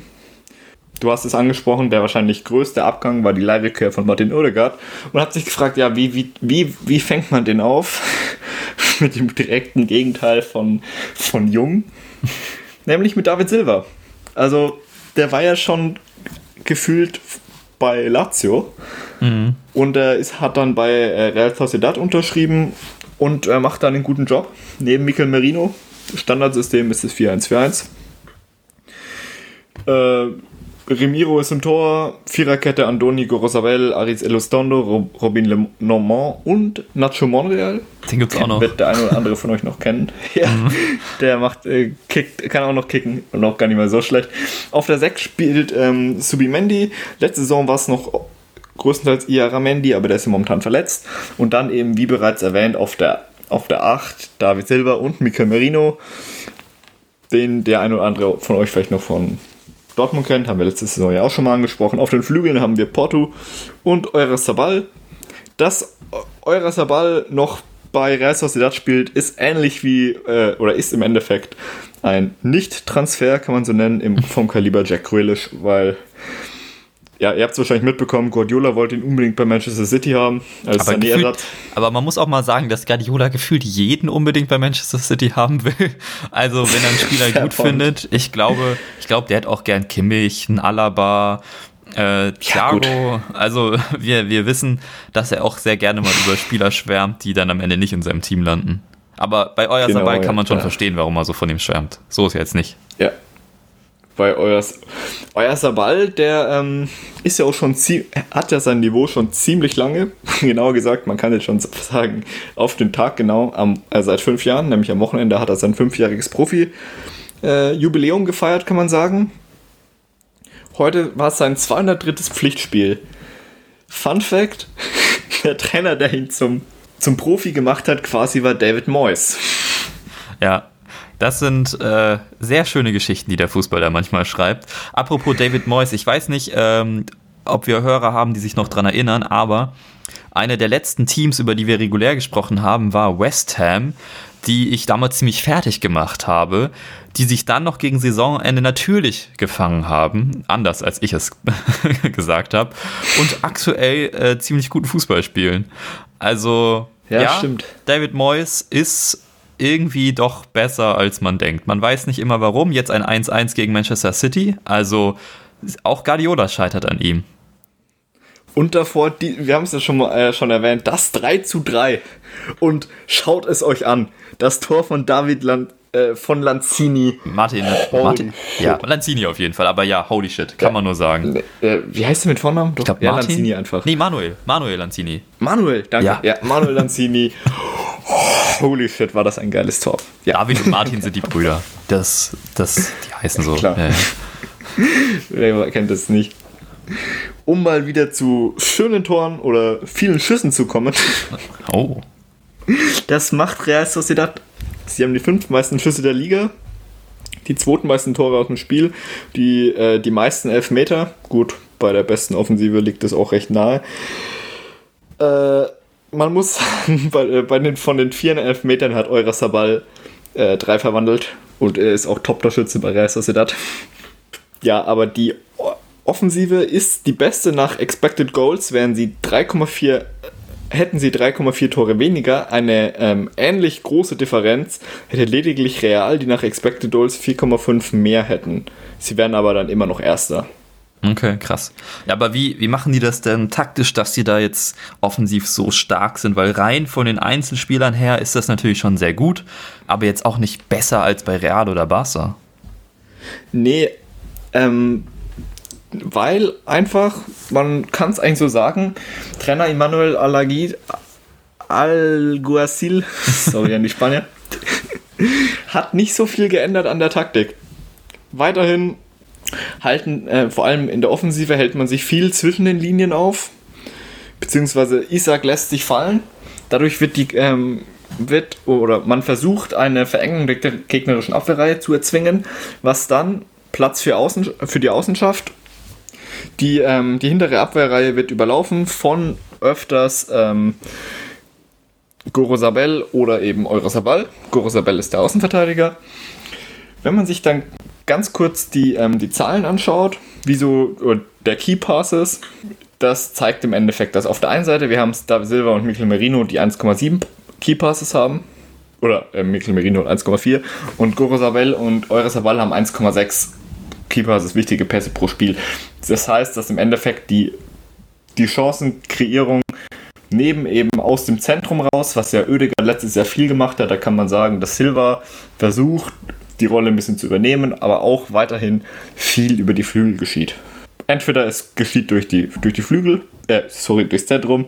Du 1.01 1.11
hast 1.11 1.25
es 1.25 1.35
angesprochen, 1.35 1.91
der 1.91 2.03
wahrscheinlich 2.03 2.45
größte 2.45 2.85
Abgang 2.85 3.25
war 3.25 3.33
die 3.33 3.41
Leihrückkehr 3.41 3.93
von 3.93 4.05
Martin 4.05 4.33
Odegaard 4.33 4.79
und 5.13 5.21
hat 5.21 5.33
sich 5.33 5.45
gefragt, 5.45 5.77
ja, 5.77 5.97
wie, 5.97 6.13
wie, 6.13 6.33
wie, 6.41 6.75
wie 6.85 7.01
fängt 7.01 7.31
man 7.31 7.45
den 7.45 7.61
auf? 7.61 8.03
mit 9.01 9.17
dem 9.17 9.35
direkten 9.35 9.87
Gegenteil 9.87 10.43
von, 10.43 10.83
von 11.15 11.49
Jung 11.51 11.85
nämlich 12.89 13.15
mit 13.15 13.29
David 13.29 13.49
Silva. 13.49 13.85
Also, 14.39 14.79
der 15.17 15.33
war 15.33 15.43
ja 15.43 15.57
schon 15.57 15.99
gefühlt 16.65 17.21
bei 17.79 18.07
Lazio 18.07 18.73
mhm. 19.21 19.57
und 19.75 19.97
er 19.97 20.17
ist, 20.17 20.41
hat 20.41 20.57
dann 20.57 20.75
bei 20.75 20.91
äh, 20.91 21.29
Real 21.29 21.55
Sociedad 21.55 21.99
unterschrieben 21.99 22.73
und 23.19 23.47
er 23.47 23.61
macht 23.61 23.83
dann 23.83 23.95
einen 23.95 24.05
guten 24.05 24.27
Job. 24.27 24.53
Neben 24.79 25.05
Mikel 25.05 25.27
Merino, 25.27 25.75
Standardsystem 26.15 26.91
ist 26.91 27.05
es 27.05 27.15
4-1-4-1. 27.15 27.87
Remiro 30.91 31.39
ist 31.39 31.53
im 31.53 31.61
Tor, 31.61 32.19
Viererkette 32.27 32.87
Andoni 32.87 33.27
Gorosabel, 33.27 33.93
Aris 33.93 34.23
Elostondo, 34.23 35.11
Robin 35.21 35.45
Le 35.45 35.67
Normand 35.81 36.37
und 36.45 36.85
Nacho 36.95 37.27
Monreal. 37.27 37.81
Den 38.11 38.21
gibt's 38.21 38.37
auch 38.37 38.47
noch. 38.47 38.61
Wird 38.61 38.81
der 38.81 38.89
eine 38.89 39.03
oder 39.05 39.17
andere 39.17 39.37
von 39.37 39.51
euch 39.51 39.63
noch 39.63 39.79
kennen. 39.79 40.11
ja, 40.35 40.49
mhm. 40.49 40.71
der 41.21 41.39
macht, 41.39 41.67
äh, 41.67 41.93
kickt, 42.09 42.49
kann 42.49 42.65
auch 42.65 42.73
noch 42.73 42.89
kicken 42.89 43.25
und 43.33 43.45
auch 43.45 43.59
gar 43.59 43.67
nicht 43.67 43.77
mal 43.77 43.91
so 43.91 44.01
schlecht. 44.01 44.31
Auf 44.71 44.87
der 44.87 44.99
6 44.99 45.21
spielt 45.21 45.75
ähm, 45.77 46.21
Subimendi. 46.21 46.91
Letzte 47.19 47.43
Saison 47.43 47.69
war 47.69 47.75
es 47.75 47.89
noch 47.89 48.27
größtenteils 48.79 49.29
Iaramendi, 49.29 49.95
aber 49.95 50.09
der 50.09 50.17
ist 50.17 50.27
momentan 50.27 50.63
verletzt. 50.63 51.07
Und 51.37 51.53
dann 51.53 51.71
eben, 51.71 51.99
wie 51.99 52.07
bereits 52.07 52.43
erwähnt, 52.43 52.77
auf 52.77 52.97
der, 52.97 53.27
auf 53.51 53.69
der 53.69 53.85
8 53.85 54.31
David 54.39 54.67
Silva 54.69 54.95
und 54.95 55.21
Mikel 55.21 55.45
Merino. 55.45 55.99
Den 57.31 57.63
der 57.63 57.81
eine 57.81 57.97
oder 57.97 58.05
andere 58.05 58.39
von 58.39 58.57
euch 58.57 58.71
vielleicht 58.71 58.91
noch 58.91 59.03
von 59.03 59.39
Dortmund 59.99 60.27
kennt, 60.27 60.49
haben 60.49 60.59
wir 60.59 60.67
letzte 60.67 60.87
Saison 60.87 61.13
ja 61.13 61.23
auch 61.23 61.31
schon 61.31 61.45
mal 61.45 61.55
angesprochen. 61.55 61.99
Auf 61.99 62.11
den 62.11 62.23
Flügeln 62.23 62.61
haben 62.61 62.77
wir 62.77 62.87
Porto 62.87 63.33
und 63.83 64.09
Sabal. 64.37 64.87
Dass 65.57 65.97
Sabal 66.71 67.27
noch 67.31 67.61
bei 67.93 68.17
Real 68.17 68.35
Sociedad 68.35 68.75
spielt, 68.75 69.11
ist 69.11 69.37
ähnlich 69.39 69.83
wie, 69.83 70.11
äh, 70.11 70.57
oder 70.59 70.75
ist 70.75 70.93
im 70.93 71.03
Endeffekt 71.03 71.57
ein 72.03 72.35
Nicht-Transfer, 72.43 73.39
kann 73.39 73.55
man 73.55 73.65
so 73.65 73.73
nennen, 73.73 74.01
im, 74.01 74.23
vom 74.23 74.47
Kaliber 74.47 74.85
Jack 74.85 75.05
Grealish, 75.05 75.51
weil 75.53 75.97
ja, 77.19 77.33
ihr 77.33 77.43
habt 77.43 77.53
es 77.53 77.59
wahrscheinlich 77.59 77.85
mitbekommen, 77.85 78.31
Guardiola 78.31 78.77
wollte 78.77 78.95
ihn 78.95 79.03
unbedingt 79.03 79.35
bei 79.35 79.45
Manchester 79.45 79.85
City 79.85 80.13
haben, 80.13 80.41
als 80.65 80.87
aber, 80.87 80.99
gefühlt, 80.99 81.45
aber 81.75 81.91
man 81.91 82.05
muss 82.05 82.17
auch 82.17 82.29
mal 82.29 82.45
sagen, 82.45 82.69
dass 82.69 82.87
Guardiola 82.87 83.29
gefühlt 83.29 83.65
jeden 83.65 84.09
unbedingt 84.09 84.49
bei 84.49 84.59
Manchester 84.59 84.99
City 84.99 85.31
haben 85.31 85.65
will. 85.65 85.73
Also 86.31 86.69
wenn 86.69 86.83
er 86.83 86.89
einen 86.89 86.99
Spieler 86.99 87.33
gut 87.43 87.57
point. 87.57 87.69
findet, 87.69 88.09
ich 88.13 88.33
glaube, 88.33 88.77
ich 89.01 89.07
glaube, 89.07 89.29
der 89.29 89.39
hat 89.39 89.47
auch 89.47 89.65
gern 89.65 89.89
Kimmich, 89.89 90.49
einen 90.49 90.59
Alaba, 90.59 91.43
äh, 91.95 92.33
Thiago, 92.33 92.81
ja, 92.85 93.23
also 93.33 93.77
wir, 93.99 94.29
wir 94.29 94.47
wissen, 94.47 94.81
dass 95.13 95.33
er 95.33 95.45
auch 95.45 95.59
sehr 95.59 95.77
gerne 95.77 96.01
mal 96.01 96.13
über 96.27 96.37
Spieler 96.37 96.71
schwärmt, 96.71 97.25
die 97.25 97.33
dann 97.33 97.51
am 97.51 97.61
Ende 97.61 97.77
nicht 97.77 97.93
in 97.93 98.03
seinem 98.03 98.21
Team 98.21 98.43
landen. 98.43 98.83
Aber 99.17 99.53
bei 99.57 99.69
Euer 99.69 99.89
genau, 99.89 100.01
Sabal 100.01 100.21
kann 100.21 100.37
man 100.37 100.47
schon 100.47 100.59
ja. 100.59 100.63
verstehen, 100.63 100.97
warum 100.97 101.17
er 101.17 101.25
so 101.25 101.33
von 101.33 101.49
ihm 101.49 101.59
schwärmt. 101.59 101.99
So 102.09 102.27
ist 102.27 102.35
er 102.35 102.41
jetzt 102.41 102.55
nicht. 102.55 102.77
Ja, 102.99 103.11
bei 104.19 104.37
euer, 104.37 104.63
euer 105.35 105.57
Sabal, 105.57 106.11
der 106.11 106.49
ähm, 106.51 106.91
ist 107.23 107.39
ja 107.39 107.47
auch 107.47 107.55
schon 107.55 107.75
hat 108.33 108.53
ja 108.53 108.61
sein 108.61 108.81
Niveau 108.81 109.07
schon 109.07 109.33
ziemlich 109.33 109.77
lange. 109.77 110.11
Genauer 110.41 110.75
gesagt, 110.75 111.07
man 111.07 111.17
kann 111.17 111.33
jetzt 111.33 111.45
schon 111.45 111.61
sagen, 111.61 112.25
auf 112.57 112.77
den 112.77 112.93
Tag 112.93 113.17
genau, 113.17 113.53
am, 113.55 113.81
äh, 113.89 114.03
seit 114.03 114.21
fünf 114.21 114.45
Jahren, 114.45 114.69
nämlich 114.69 114.91
am 114.91 115.01
Wochenende 115.01 115.41
hat 115.41 115.49
er 115.49 115.57
sein 115.57 115.75
fünfjähriges 115.75 116.29
Profi-Jubiläum 116.29 118.23
äh, 118.23 118.27
gefeiert, 118.27 118.67
kann 118.67 118.77
man 118.77 118.91
sagen. 118.91 119.31
Heute 120.77 121.17
war 121.17 121.29
es 121.29 121.39
sein 121.39 121.57
203. 121.57 122.13
Pflichtspiel. 122.35 123.01
Fun 123.89 124.21
Fact: 124.21 124.69
Der 125.45 125.57
Trainer, 125.57 125.97
der 125.97 126.13
ihn 126.13 126.29
zum, 126.29 126.63
zum 126.99 127.17
Profi 127.17 127.53
gemacht 127.53 127.89
hat, 127.89 128.03
quasi 128.03 128.43
war 128.43 128.55
David 128.55 128.89
Moyes. 128.89 129.39
Ja, 130.41 130.69
das 131.19 131.39
sind 131.39 131.81
äh, 131.81 132.19
sehr 132.41 132.65
schöne 132.65 132.93
Geschichten, 132.93 133.31
die 133.31 133.37
der 133.37 133.49
Fußball 133.49 133.81
da 133.81 133.91
manchmal 133.91 134.25
schreibt. 134.25 134.67
Apropos 134.93 135.37
David 135.37 135.67
Moyes, 135.67 135.93
ich 135.93 136.07
weiß 136.07 136.29
nicht, 136.29 136.53
ähm, 136.55 137.07
ob 137.45 137.67
wir 137.67 137.83
Hörer 137.83 138.13
haben, 138.13 138.35
die 138.35 138.41
sich 138.41 138.57
noch 138.57 138.69
dran 138.69 138.87
erinnern, 138.87 139.23
aber 139.23 139.73
eine 140.31 140.57
der 140.59 140.69
letzten 140.69 141.07
Teams, 141.07 141.39
über 141.39 141.55
die 141.55 141.67
wir 141.67 141.79
regulär 141.79 142.15
gesprochen 142.15 142.63
haben, 142.63 142.93
war 142.93 143.19
West 143.19 143.59
Ham, 143.59 143.95
die 144.47 144.71
ich 144.71 144.87
damals 144.87 145.19
ziemlich 145.19 145.43
fertig 145.43 145.81
gemacht 145.81 146.27
habe, 146.27 146.71
die 147.17 147.25
sich 147.25 147.45
dann 147.45 147.65
noch 147.65 147.79
gegen 147.79 147.99
Saisonende 147.99 148.63
natürlich 148.63 149.31
gefangen 149.37 149.89
haben, 149.89 150.45
anders 150.47 150.83
als 150.83 151.03
ich 151.03 151.13
es 151.13 151.33
gesagt 152.13 152.55
habe, 152.55 152.71
und 153.19 153.39
aktuell 153.43 154.15
äh, 154.15 154.39
ziemlich 154.39 154.71
guten 154.71 154.87
Fußball 154.87 155.23
spielen. 155.23 155.65
Also, 156.19 156.89
ja, 157.11 157.23
ja 157.23 157.39
stimmt. 157.39 157.65
David 157.87 158.15
Moyes 158.15 158.61
ist 158.63 159.25
irgendwie 159.59 160.13
doch 160.13 160.47
besser, 160.47 160.97
als 160.97 161.21
man 161.21 161.39
denkt. 161.39 161.67
Man 161.67 161.83
weiß 161.83 162.07
nicht 162.07 162.19
immer 162.19 162.41
warum. 162.41 162.73
Jetzt 162.73 162.91
ein 162.91 163.03
1-1 163.03 163.55
gegen 163.55 163.73
Manchester 163.73 164.13
City. 164.13 164.57
Also 164.65 165.19
auch 165.83 166.05
Guardiola 166.05 166.49
scheitert 166.49 166.87
an 166.87 167.01
ihm. 167.01 167.25
Und 168.55 168.75
davor, 168.75 169.11
die, 169.11 169.47
wir 169.47 169.55
haben 169.55 169.65
es 169.65 169.73
ja 169.73 169.81
schon, 169.81 170.01
äh, 170.01 170.33
schon 170.33 170.51
erwähnt, 170.51 170.87
das 170.87 171.13
3 171.13 171.39
zu 171.39 171.61
3. 171.61 172.01
Und 172.61 172.89
schaut 173.07 173.47
es 173.47 173.63
euch 173.63 173.87
an. 173.87 174.09
Das 174.39 174.61
Tor 174.61 174.85
von 174.85 175.07
David 175.07 175.43
Land, 175.45 175.75
äh, 175.93 176.15
von 176.15 176.43
Lanzini. 176.43 177.19
Martin, 177.25 177.65
Martin 177.93 178.33
ja, 178.59 178.79
Lanzini 178.83 179.27
auf 179.27 179.39
jeden 179.39 179.55
Fall. 179.55 179.67
Aber 179.67 179.85
ja, 179.85 180.09
holy 180.09 180.29
shit, 180.29 180.59
kann 180.59 180.69
ja, 180.69 180.73
man 180.73 180.85
nur 180.85 180.95
sagen. 180.95 181.37
Äh, 181.61 181.79
wie 181.87 182.05
heißt 182.05 182.27
er 182.27 182.31
mit 182.31 182.39
Vornamen? 182.39 182.75
Doch, 182.75 182.83
ich 182.83 182.85
glaub, 182.87 183.03
ja, 183.03 183.13
Martin? 183.13 183.31
Lanzini 183.31 183.55
einfach. 183.55 183.85
Nee, 183.85 183.97
Manuel. 183.97 184.37
Manuel 184.45 184.77
Lanzini. 184.77 185.23
Manuel, 185.39 185.83
danke. 185.83 186.07
Ja, 186.07 186.21
ja 186.23 186.35
Manuel 186.43 186.75
Lanzini. 186.75 187.33
Holy 188.61 188.89
shit, 188.89 189.15
war 189.15 189.25
das 189.25 189.39
ein 189.39 189.51
geiles 189.51 189.81
Tor. 189.81 189.99
Ja. 190.25 190.35
David 190.35 190.65
und 190.65 190.71
Martin 190.71 191.01
sind 191.01 191.15
die 191.15 191.21
Brüder. 191.21 191.63
Das, 191.87 192.37
das, 192.55 192.93
die 193.07 193.15
heißen 193.15 193.45
so. 193.45 193.55
Klar. 193.55 193.79
Ja. 193.79 193.91
Wer 195.29 195.71
kennt 195.71 195.91
das 195.91 196.09
nicht? 196.09 196.35
Um 197.45 197.63
mal 197.63 197.87
wieder 197.87 198.13
zu 198.13 198.55
schönen 198.59 199.05
Toren 199.05 199.41
oder 199.41 199.87
vielen 199.87 200.21
Schüssen 200.21 200.53
zu 200.53 200.67
kommen. 200.67 200.93
Oh. 201.73 202.01
Das 203.07 203.33
macht 203.33 203.67
Real 203.67 203.87
Sociedad. 203.87 204.41
Sie 204.89 205.05
haben 205.05 205.15
die 205.15 205.21
fünf 205.21 205.51
meisten 205.51 205.79
Schüsse 205.79 206.03
der 206.03 206.13
Liga, 206.13 206.51
die 207.47 207.55
zweitmeisten 207.55 208.15
Tore 208.15 208.39
aus 208.39 208.47
dem 208.47 208.57
Spiel, 208.57 208.93
die, 209.37 209.71
äh, 209.71 209.99
die 210.01 210.11
meisten 210.11 210.49
Elfmeter. 210.51 211.15
Gut, 211.29 211.55
bei 211.79 211.93
der 211.93 212.03
besten 212.03 212.35
Offensive 212.35 212.81
liegt 212.81 213.05
es 213.05 213.13
auch 213.13 213.33
recht 213.33 213.51
nahe. 213.51 213.83
Äh, 215.19 215.65
man 216.11 216.33
muss 216.33 216.57
sagen, 216.57 217.09
bei, 217.13 217.27
äh, 217.27 217.43
bei 217.43 217.59
den, 217.59 217.77
von 217.77 217.97
den 217.97 218.13
vier 218.13 218.37
Elfmetern 218.37 218.95
hat 218.95 219.09
Eurer 219.09 219.33
Sabal 219.33 219.83
äh, 220.35 220.57
drei 220.57 220.79
verwandelt 220.79 221.35
und 221.59 221.79
er 221.79 221.93
ist 221.93 222.07
auch 222.07 222.19
Top-Torschütze 222.19 222.79
bei 222.81 222.91
Real 222.91 223.09
Sociedad. 223.09 223.55
Ja, 224.63 224.85
aber 224.85 225.07
die 225.07 225.35
Offensive 226.05 226.63
ist 226.63 227.07
die 227.07 227.13
beste 227.13 227.53
nach 227.53 227.79
Expected 227.79 228.33
Goals, 228.33 228.73
wären 228.73 228.95
sie 228.95 229.15
3,4 229.25 230.05
hätten 230.71 230.99
sie 230.99 231.11
3,4 231.11 231.71
Tore 231.71 231.99
weniger, 231.99 232.53
eine 232.53 232.99
ähm, 232.99 233.31
ähnlich 233.37 233.83
große 233.83 234.17
Differenz 234.17 234.81
hätte 235.09 235.25
lediglich 235.25 235.83
Real, 235.83 236.19
die 236.19 236.27
nach 236.27 236.43
Expected 236.43 236.91
Goals 236.91 237.21
4,5 237.21 237.97
mehr 237.97 238.23
hätten. 238.23 238.67
Sie 238.99 239.17
wären 239.17 239.35
aber 239.35 239.55
dann 239.55 239.69
immer 239.69 239.87
noch 239.87 240.01
Erster. 240.01 240.47
Okay, 241.03 241.37
krass. 241.39 241.73
Ja, 242.07 242.15
aber 242.15 242.35
wie, 242.35 242.59
wie 242.59 242.67
machen 242.67 242.93
die 242.93 242.99
das 242.99 243.21
denn 243.21 243.51
taktisch, 243.51 243.93
dass 243.93 244.15
sie 244.15 244.25
da 244.25 244.39
jetzt 244.41 244.77
offensiv 245.01 245.47
so 245.47 245.71
stark 245.71 246.19
sind? 246.19 246.35
Weil 246.35 246.51
rein 246.51 246.87
von 246.87 247.07
den 247.07 247.19
Einzelspielern 247.19 247.95
her 247.95 248.21
ist 248.21 248.35
das 248.35 248.49
natürlich 248.49 248.79
schon 248.79 248.97
sehr 248.97 249.15
gut, 249.15 249.45
aber 249.87 250.07
jetzt 250.07 250.25
auch 250.25 250.39
nicht 250.39 250.69
besser 250.69 251.03
als 251.03 251.23
bei 251.23 251.37
Real 251.37 251.69
oder 251.69 251.87
Barca. 251.87 252.35
Nee, 253.53 253.91
ähm, 254.53 255.05
weil 255.93 256.53
einfach, 256.67 257.17
man 257.51 257.91
kann 257.91 258.11
es 258.11 258.21
eigentlich 258.21 258.39
so 258.39 258.49
sagen, 258.49 258.95
Trainer 259.39 259.69
Emmanuel 259.69 260.17
Alagui, 260.17 260.75
Alguacil, 261.69 263.05
sorry 263.27 263.75
an 263.75 263.83
die 263.83 263.89
Spanier, 263.89 264.27
hat 265.69 265.95
nicht 265.95 266.15
so 266.15 266.27
viel 266.27 266.49
geändert 266.49 266.87
an 266.87 266.99
der 266.99 267.11
Taktik. 267.11 267.55
Weiterhin 268.33 268.97
halten, 269.81 270.29
äh, 270.29 270.51
vor 270.51 270.67
allem 270.67 270.89
in 270.89 271.01
der 271.01 271.11
Offensive 271.11 271.57
hält 271.57 271.75
man 271.75 271.87
sich 271.87 272.05
viel 272.05 272.33
zwischen 272.33 272.65
den 272.65 272.79
Linien 272.79 273.13
auf, 273.13 273.51
beziehungsweise 274.41 275.05
Isaac 275.09 275.45
lässt 275.45 275.71
sich 275.71 275.85
fallen. 275.85 276.23
Dadurch 276.69 277.01
wird 277.01 277.17
die, 277.17 277.29
ähm, 277.35 277.83
wird, 278.19 278.59
oder 278.67 279.01
man 279.01 279.23
versucht, 279.23 279.75
eine 279.75 280.07
Verengung 280.07 280.47
der 280.47 280.57
gegnerischen 280.57 281.35
Abwehrreihe 281.35 281.81
zu 281.81 281.95
erzwingen, 281.95 282.45
was 282.83 283.07
dann 283.07 283.45
Platz 283.73 284.03
für, 284.03 284.17
Außen, 284.17 284.51
für 284.65 284.81
die 284.81 284.91
Außenschaft. 284.91 285.53
Die, 286.61 286.79
ähm, 286.79 287.19
die 287.19 287.29
hintere 287.29 287.61
Abwehrreihe 287.61 288.17
wird 288.17 288.31
überlaufen 288.31 288.87
von 288.87 289.37
öfters 289.61 290.29
ähm, 290.33 290.75
Gorosabel 292.33 293.05
oder 293.13 293.43
eben 293.43 293.67
Eurosabal. 293.67 294.27
Gorosabel 294.51 294.99
ist 294.99 295.13
der 295.13 295.21
Außenverteidiger. 295.21 295.97
Wenn 297.03 297.15
man 297.15 297.27
sich 297.27 297.43
dann 297.43 297.63
ganz 298.07 298.33
kurz 298.33 298.71
die, 298.71 298.95
ähm, 298.95 299.19
die 299.19 299.31
Zahlen 299.31 299.65
anschaut, 299.65 300.19
wie 300.45 300.55
so 300.55 300.97
der 301.45 301.57
Key 301.57 301.77
Passes, 301.77 302.41
das 302.99 303.35
zeigt 303.35 303.65
im 303.65 303.73
Endeffekt, 303.73 304.17
dass 304.17 304.27
auf 304.27 304.41
der 304.41 304.51
einen 304.51 304.65
Seite 304.65 304.91
wir 304.91 305.01
haben 305.01 305.13
David 305.27 305.47
Silva 305.47 305.73
und 305.73 305.85
Michael 305.85 306.07
Merino, 306.07 306.45
die 306.45 306.61
1,7 306.61 307.21
Key 307.61 307.75
Passes 307.75 308.15
haben. 308.15 308.43
Oder 309.01 309.27
äh, 309.33 309.45
Michael 309.45 309.75
Merino 309.75 310.03
1,4 310.03 310.61
und 310.97 311.15
Goro 311.15 311.37
Sabel 311.37 311.73
und 311.73 312.11
Eure 312.11 312.31
Sabal 312.31 312.61
haben 312.61 312.73
1,6 312.73 313.51
Key 314.09 314.23
Passes, 314.23 314.55
wichtige 314.55 314.85
Pässe 314.85 315.11
pro 315.11 315.29
Spiel. 315.29 315.57
Das 316.07 316.29
heißt, 316.29 316.57
dass 316.57 316.71
im 316.71 316.79
Endeffekt 316.79 317.31
die 317.31 317.53
die 318.39 318.47
Chancenkreierung 318.47 319.63
neben 320.31 320.67
eben 320.67 321.01
aus 321.01 321.25
dem 321.25 321.41
Zentrum 321.41 321.81
raus, 321.81 322.17
was 322.17 322.33
ja 322.33 322.47
Oedegaard 322.47 322.85
letztes 322.85 323.15
Jahr 323.15 323.25
viel 323.25 323.49
gemacht 323.49 323.79
hat, 323.81 323.91
da 323.91 323.97
kann 323.97 324.15
man 324.15 324.29
sagen, 324.29 324.61
dass 324.61 324.77
Silva 324.77 325.23
versucht, 325.59 326.13
die 326.61 326.67
Rolle 326.67 326.89
ein 326.89 326.97
bisschen 326.97 327.19
zu 327.19 327.27
übernehmen, 327.27 327.81
aber 327.81 328.03
auch 328.03 328.33
weiterhin 328.33 328.83
viel 329.15 329.61
über 329.61 329.75
die 329.75 329.83
Flügel 329.83 330.17
geschieht. 330.17 330.55
Entweder 331.07 331.47
es 331.47 331.75
geschieht 331.75 332.11
durch 332.11 332.29
die, 332.29 332.51
durch 332.61 332.75
die 332.75 332.83
Flügel, 332.83 333.23
äh, 333.47 333.63
sorry, 333.69 334.07
durchs 334.07 334.27
Zentrum, 334.27 334.67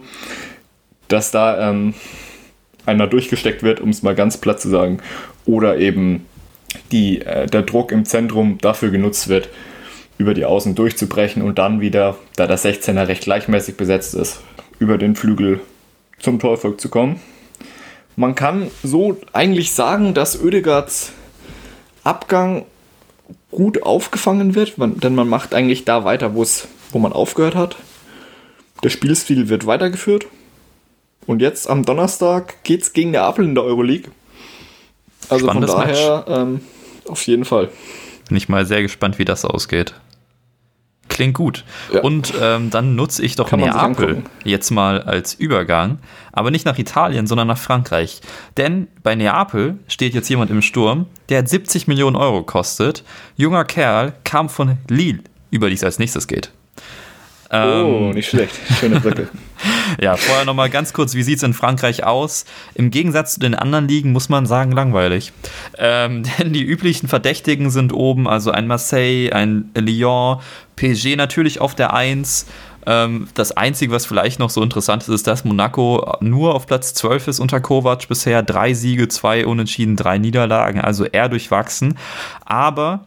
dass 1.08 1.30
da 1.30 1.68
ähm, 1.68 1.94
einer 2.86 3.06
durchgesteckt 3.06 3.62
wird, 3.62 3.80
um 3.80 3.90
es 3.90 4.02
mal 4.02 4.14
ganz 4.14 4.38
platt 4.38 4.60
zu 4.60 4.68
sagen, 4.68 5.00
oder 5.44 5.78
eben 5.78 6.26
die, 6.92 7.22
äh, 7.22 7.46
der 7.46 7.62
Druck 7.62 7.92
im 7.92 8.04
Zentrum 8.04 8.58
dafür 8.58 8.90
genutzt 8.90 9.28
wird, 9.28 9.48
über 10.18 10.34
die 10.34 10.44
Außen 10.44 10.74
durchzubrechen 10.74 11.42
und 11.42 11.58
dann 11.58 11.80
wieder, 11.80 12.18
da 12.36 12.46
der 12.46 12.58
16er 12.58 13.08
recht 13.08 13.22
gleichmäßig 13.22 13.76
besetzt 13.76 14.14
ist, 14.14 14.40
über 14.78 14.98
den 14.98 15.16
Flügel 15.16 15.60
zum 16.18 16.38
Torfolg 16.38 16.80
zu 16.80 16.88
kommen. 16.88 17.20
Man 18.16 18.34
kann 18.34 18.70
so 18.82 19.16
eigentlich 19.32 19.72
sagen, 19.72 20.12
dass 20.12 20.42
Oedegaards 20.42 21.12
Abgang 22.04 22.66
gut 23.50 23.82
aufgefangen 23.82 24.54
wird, 24.54 24.74
denn 24.78 25.14
man 25.14 25.28
macht 25.28 25.54
eigentlich 25.54 25.84
da 25.84 26.04
weiter, 26.04 26.34
wo 26.34 26.98
man 26.98 27.12
aufgehört 27.12 27.54
hat. 27.54 27.76
Der 28.82 28.90
Spielstil 28.90 29.48
wird 29.48 29.66
weitergeführt. 29.66 30.26
Und 31.26 31.42
jetzt 31.42 31.68
am 31.68 31.84
Donnerstag 31.84 32.62
geht 32.64 32.82
es 32.82 32.92
gegen 32.92 33.10
Neapel 33.10 33.44
in 33.44 33.54
der 33.54 33.64
Euroleague. 33.64 34.10
Also 35.30 35.46
Spannendes 35.46 35.70
von 35.70 35.80
daher 35.80 36.24
ähm, 36.28 36.60
auf 37.06 37.26
jeden 37.26 37.44
Fall. 37.44 37.68
Bin 38.28 38.36
ich 38.36 38.48
mal 38.48 38.66
sehr 38.66 38.82
gespannt, 38.82 39.18
wie 39.18 39.24
das 39.24 39.44
ausgeht. 39.44 39.94
Klingt 41.08 41.34
gut. 41.34 41.64
Ja. 41.92 42.02
Und 42.02 42.32
ähm, 42.40 42.70
dann 42.70 42.94
nutze 42.94 43.22
ich 43.24 43.34
doch 43.34 43.50
Kann 43.50 43.60
Neapel 43.60 44.22
jetzt 44.44 44.70
mal 44.70 45.02
als 45.02 45.34
Übergang, 45.34 45.98
aber 46.32 46.52
nicht 46.52 46.64
nach 46.64 46.78
Italien, 46.78 47.26
sondern 47.26 47.48
nach 47.48 47.58
Frankreich. 47.58 48.20
Denn 48.56 48.86
bei 49.02 49.16
Neapel 49.16 49.78
steht 49.88 50.14
jetzt 50.14 50.28
jemand 50.28 50.52
im 50.52 50.62
Sturm, 50.62 51.06
der 51.28 51.38
hat 51.38 51.48
70 51.48 51.88
Millionen 51.88 52.14
Euro 52.16 52.44
kostet. 52.44 53.02
Junger 53.36 53.64
Kerl, 53.64 54.12
kam 54.22 54.48
von 54.48 54.78
Lille, 54.88 55.18
über 55.50 55.68
die 55.68 55.74
es 55.74 55.84
als 55.84 55.98
nächstes 55.98 56.28
geht. 56.28 56.52
Oh, 57.52 57.56
ähm, 57.56 58.10
nicht 58.10 58.28
schlecht. 58.28 58.54
Schöne 58.78 59.00
Brücke. 59.00 59.28
ja, 60.00 60.16
vorher 60.16 60.44
nochmal 60.44 60.70
ganz 60.70 60.92
kurz, 60.92 61.14
wie 61.14 61.24
sieht 61.24 61.38
es 61.38 61.42
in 61.42 61.52
Frankreich 61.52 62.04
aus? 62.04 62.44
Im 62.74 62.90
Gegensatz 62.90 63.34
zu 63.34 63.40
den 63.40 63.56
anderen 63.56 63.88
Ligen 63.88 64.12
muss 64.12 64.28
man 64.28 64.46
sagen, 64.46 64.70
langweilig. 64.70 65.32
Ähm, 65.76 66.22
denn 66.38 66.52
die 66.52 66.62
üblichen 66.62 67.08
Verdächtigen 67.08 67.70
sind 67.70 67.92
oben, 67.92 68.28
also 68.28 68.52
ein 68.52 68.68
Marseille, 68.68 69.32
ein 69.32 69.70
Lyon, 69.74 70.38
PSG 70.76 71.16
natürlich 71.16 71.60
auf 71.60 71.74
der 71.74 71.92
1. 71.92 72.46
Ähm, 72.86 73.26
das 73.34 73.50
Einzige, 73.52 73.92
was 73.92 74.06
vielleicht 74.06 74.38
noch 74.38 74.50
so 74.50 74.62
interessant 74.62 75.02
ist, 75.02 75.08
ist, 75.08 75.26
dass 75.26 75.44
Monaco 75.44 76.16
nur 76.20 76.54
auf 76.54 76.66
Platz 76.66 76.94
12 76.94 77.28
ist 77.28 77.40
unter 77.40 77.60
Kovac 77.60 78.06
bisher. 78.08 78.44
Drei 78.44 78.74
Siege, 78.74 79.08
zwei 79.08 79.44
Unentschieden, 79.44 79.96
drei 79.96 80.18
Niederlagen, 80.18 80.80
also 80.80 81.04
eher 81.04 81.28
durchwachsen. 81.28 81.98
Aber 82.44 83.06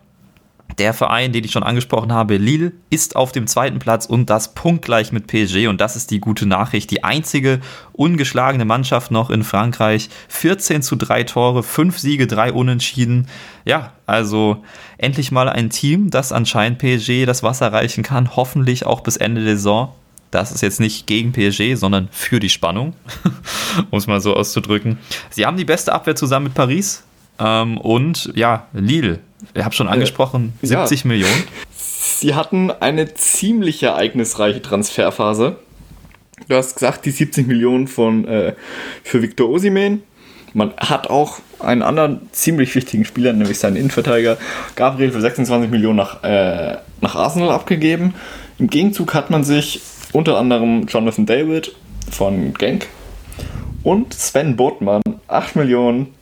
der 0.78 0.94
Verein, 0.94 1.32
den 1.32 1.44
ich 1.44 1.52
schon 1.52 1.64
angesprochen 1.64 2.12
habe, 2.12 2.38
Lille, 2.38 2.72
ist 2.90 3.16
auf 3.16 3.32
dem 3.32 3.48
zweiten 3.48 3.80
Platz 3.80 4.06
und 4.06 4.30
das 4.30 4.54
punktgleich 4.54 5.12
mit 5.12 5.28
PSG. 5.28 5.68
Und 5.68 5.82
das 5.82 5.96
ist 5.96 6.12
die 6.12 6.20
gute 6.20 6.46
Nachricht. 6.46 6.92
Die 6.92 7.04
einzige 7.04 7.60
ungeschlagene 7.92 8.66
Mannschaft 8.66 9.12
noch 9.12 9.30
in 9.30 9.44
Frankreich. 9.44 10.10
14 10.30 10.82
zu 10.82 10.96
3 10.96 11.24
Tore, 11.24 11.64
5 11.64 11.98
Siege, 12.00 12.28
3 12.28 12.54
Unentschieden. 12.54 13.28
Ja, 13.66 13.94
also 14.06 14.64
endlich 14.98 15.32
mal 15.32 15.50
ein 15.50 15.70
Team, 15.70 16.10
das 16.10 16.32
anscheinend 16.32 16.80
PSG 16.80 17.26
das 17.26 17.44
Wasser 17.44 17.72
reichen 17.72 18.04
kann. 18.04 18.36
Hoffentlich 18.36 18.86
auch 18.86 19.02
bis 19.02 19.18
Ende 19.18 19.44
der 19.44 19.56
Saison. 19.56 19.94
Das 20.32 20.52
ist 20.52 20.62
jetzt 20.62 20.80
nicht 20.80 21.06
gegen 21.06 21.32
PSG, 21.32 21.76
sondern 21.76 22.10
für 22.12 22.40
die 22.40 22.50
Spannung, 22.50 22.96
um 23.92 24.00
es 24.00 24.08
mal 24.08 24.20
so 24.20 24.36
auszudrücken. 24.36 24.98
Sie 25.30 25.46
haben 25.46 25.58
die 25.58 25.66
beste 25.66 25.94
Abwehr 25.94 26.16
zusammen 26.16 26.46
mit 26.46 26.56
Paris. 26.56 27.04
Ähm, 27.40 27.78
und 27.78 28.32
ja, 28.36 28.68
Lille 28.74 29.20
ich 29.54 29.64
habe 29.64 29.76
schon 29.76 29.88
angesprochen, 29.88 30.54
äh, 30.62 30.68
70 30.68 31.04
ja. 31.04 31.08
Millionen. 31.08 31.44
Sie 31.76 32.36
hatten 32.36 32.72
eine 32.72 33.14
ziemlich 33.14 33.84
ereignisreiche 33.84 34.62
Transferphase. 34.62 35.58
Du 36.48 36.56
hast 36.56 36.76
gesagt, 36.76 37.06
die 37.06 37.12
70 37.12 37.48
Millionen 37.48 37.88
von, 37.88 38.28
äh, 38.28 38.54
für 39.04 39.22
Victor 39.22 39.50
Osimen. 39.50 40.04
Man 40.54 40.74
hat 40.78 41.10
auch 41.10 41.40
einen 41.60 41.82
anderen 41.82 42.30
ziemlich 42.32 42.76
wichtigen 42.76 43.06
Spieler, 43.06 43.34
nämlich 43.34 43.58
seinen 43.60 43.76
Innenverteidiger 43.76 44.38
Gabriel 44.76 45.12
für 45.12 45.22
26 45.22 45.70
Millionen 45.70 45.98
nach, 45.98 46.24
äh, 46.24 46.78
nach 47.02 47.16
Arsenal 47.16 47.50
abgegeben. 47.50 48.14
Im 48.60 48.70
Gegenzug 48.70 49.14
hat 49.14 49.30
man 49.30 49.44
sich 49.44 49.82
unter 50.12 50.38
anderem 50.38 50.86
Jonathan 50.86 51.26
David 51.26 51.76
von 52.12 52.54
Genk 52.54 52.88
und 53.84 54.14
Sven 54.14 54.56
Botmann 54.56 55.02
8 55.28 55.56
Millionen 55.56 56.14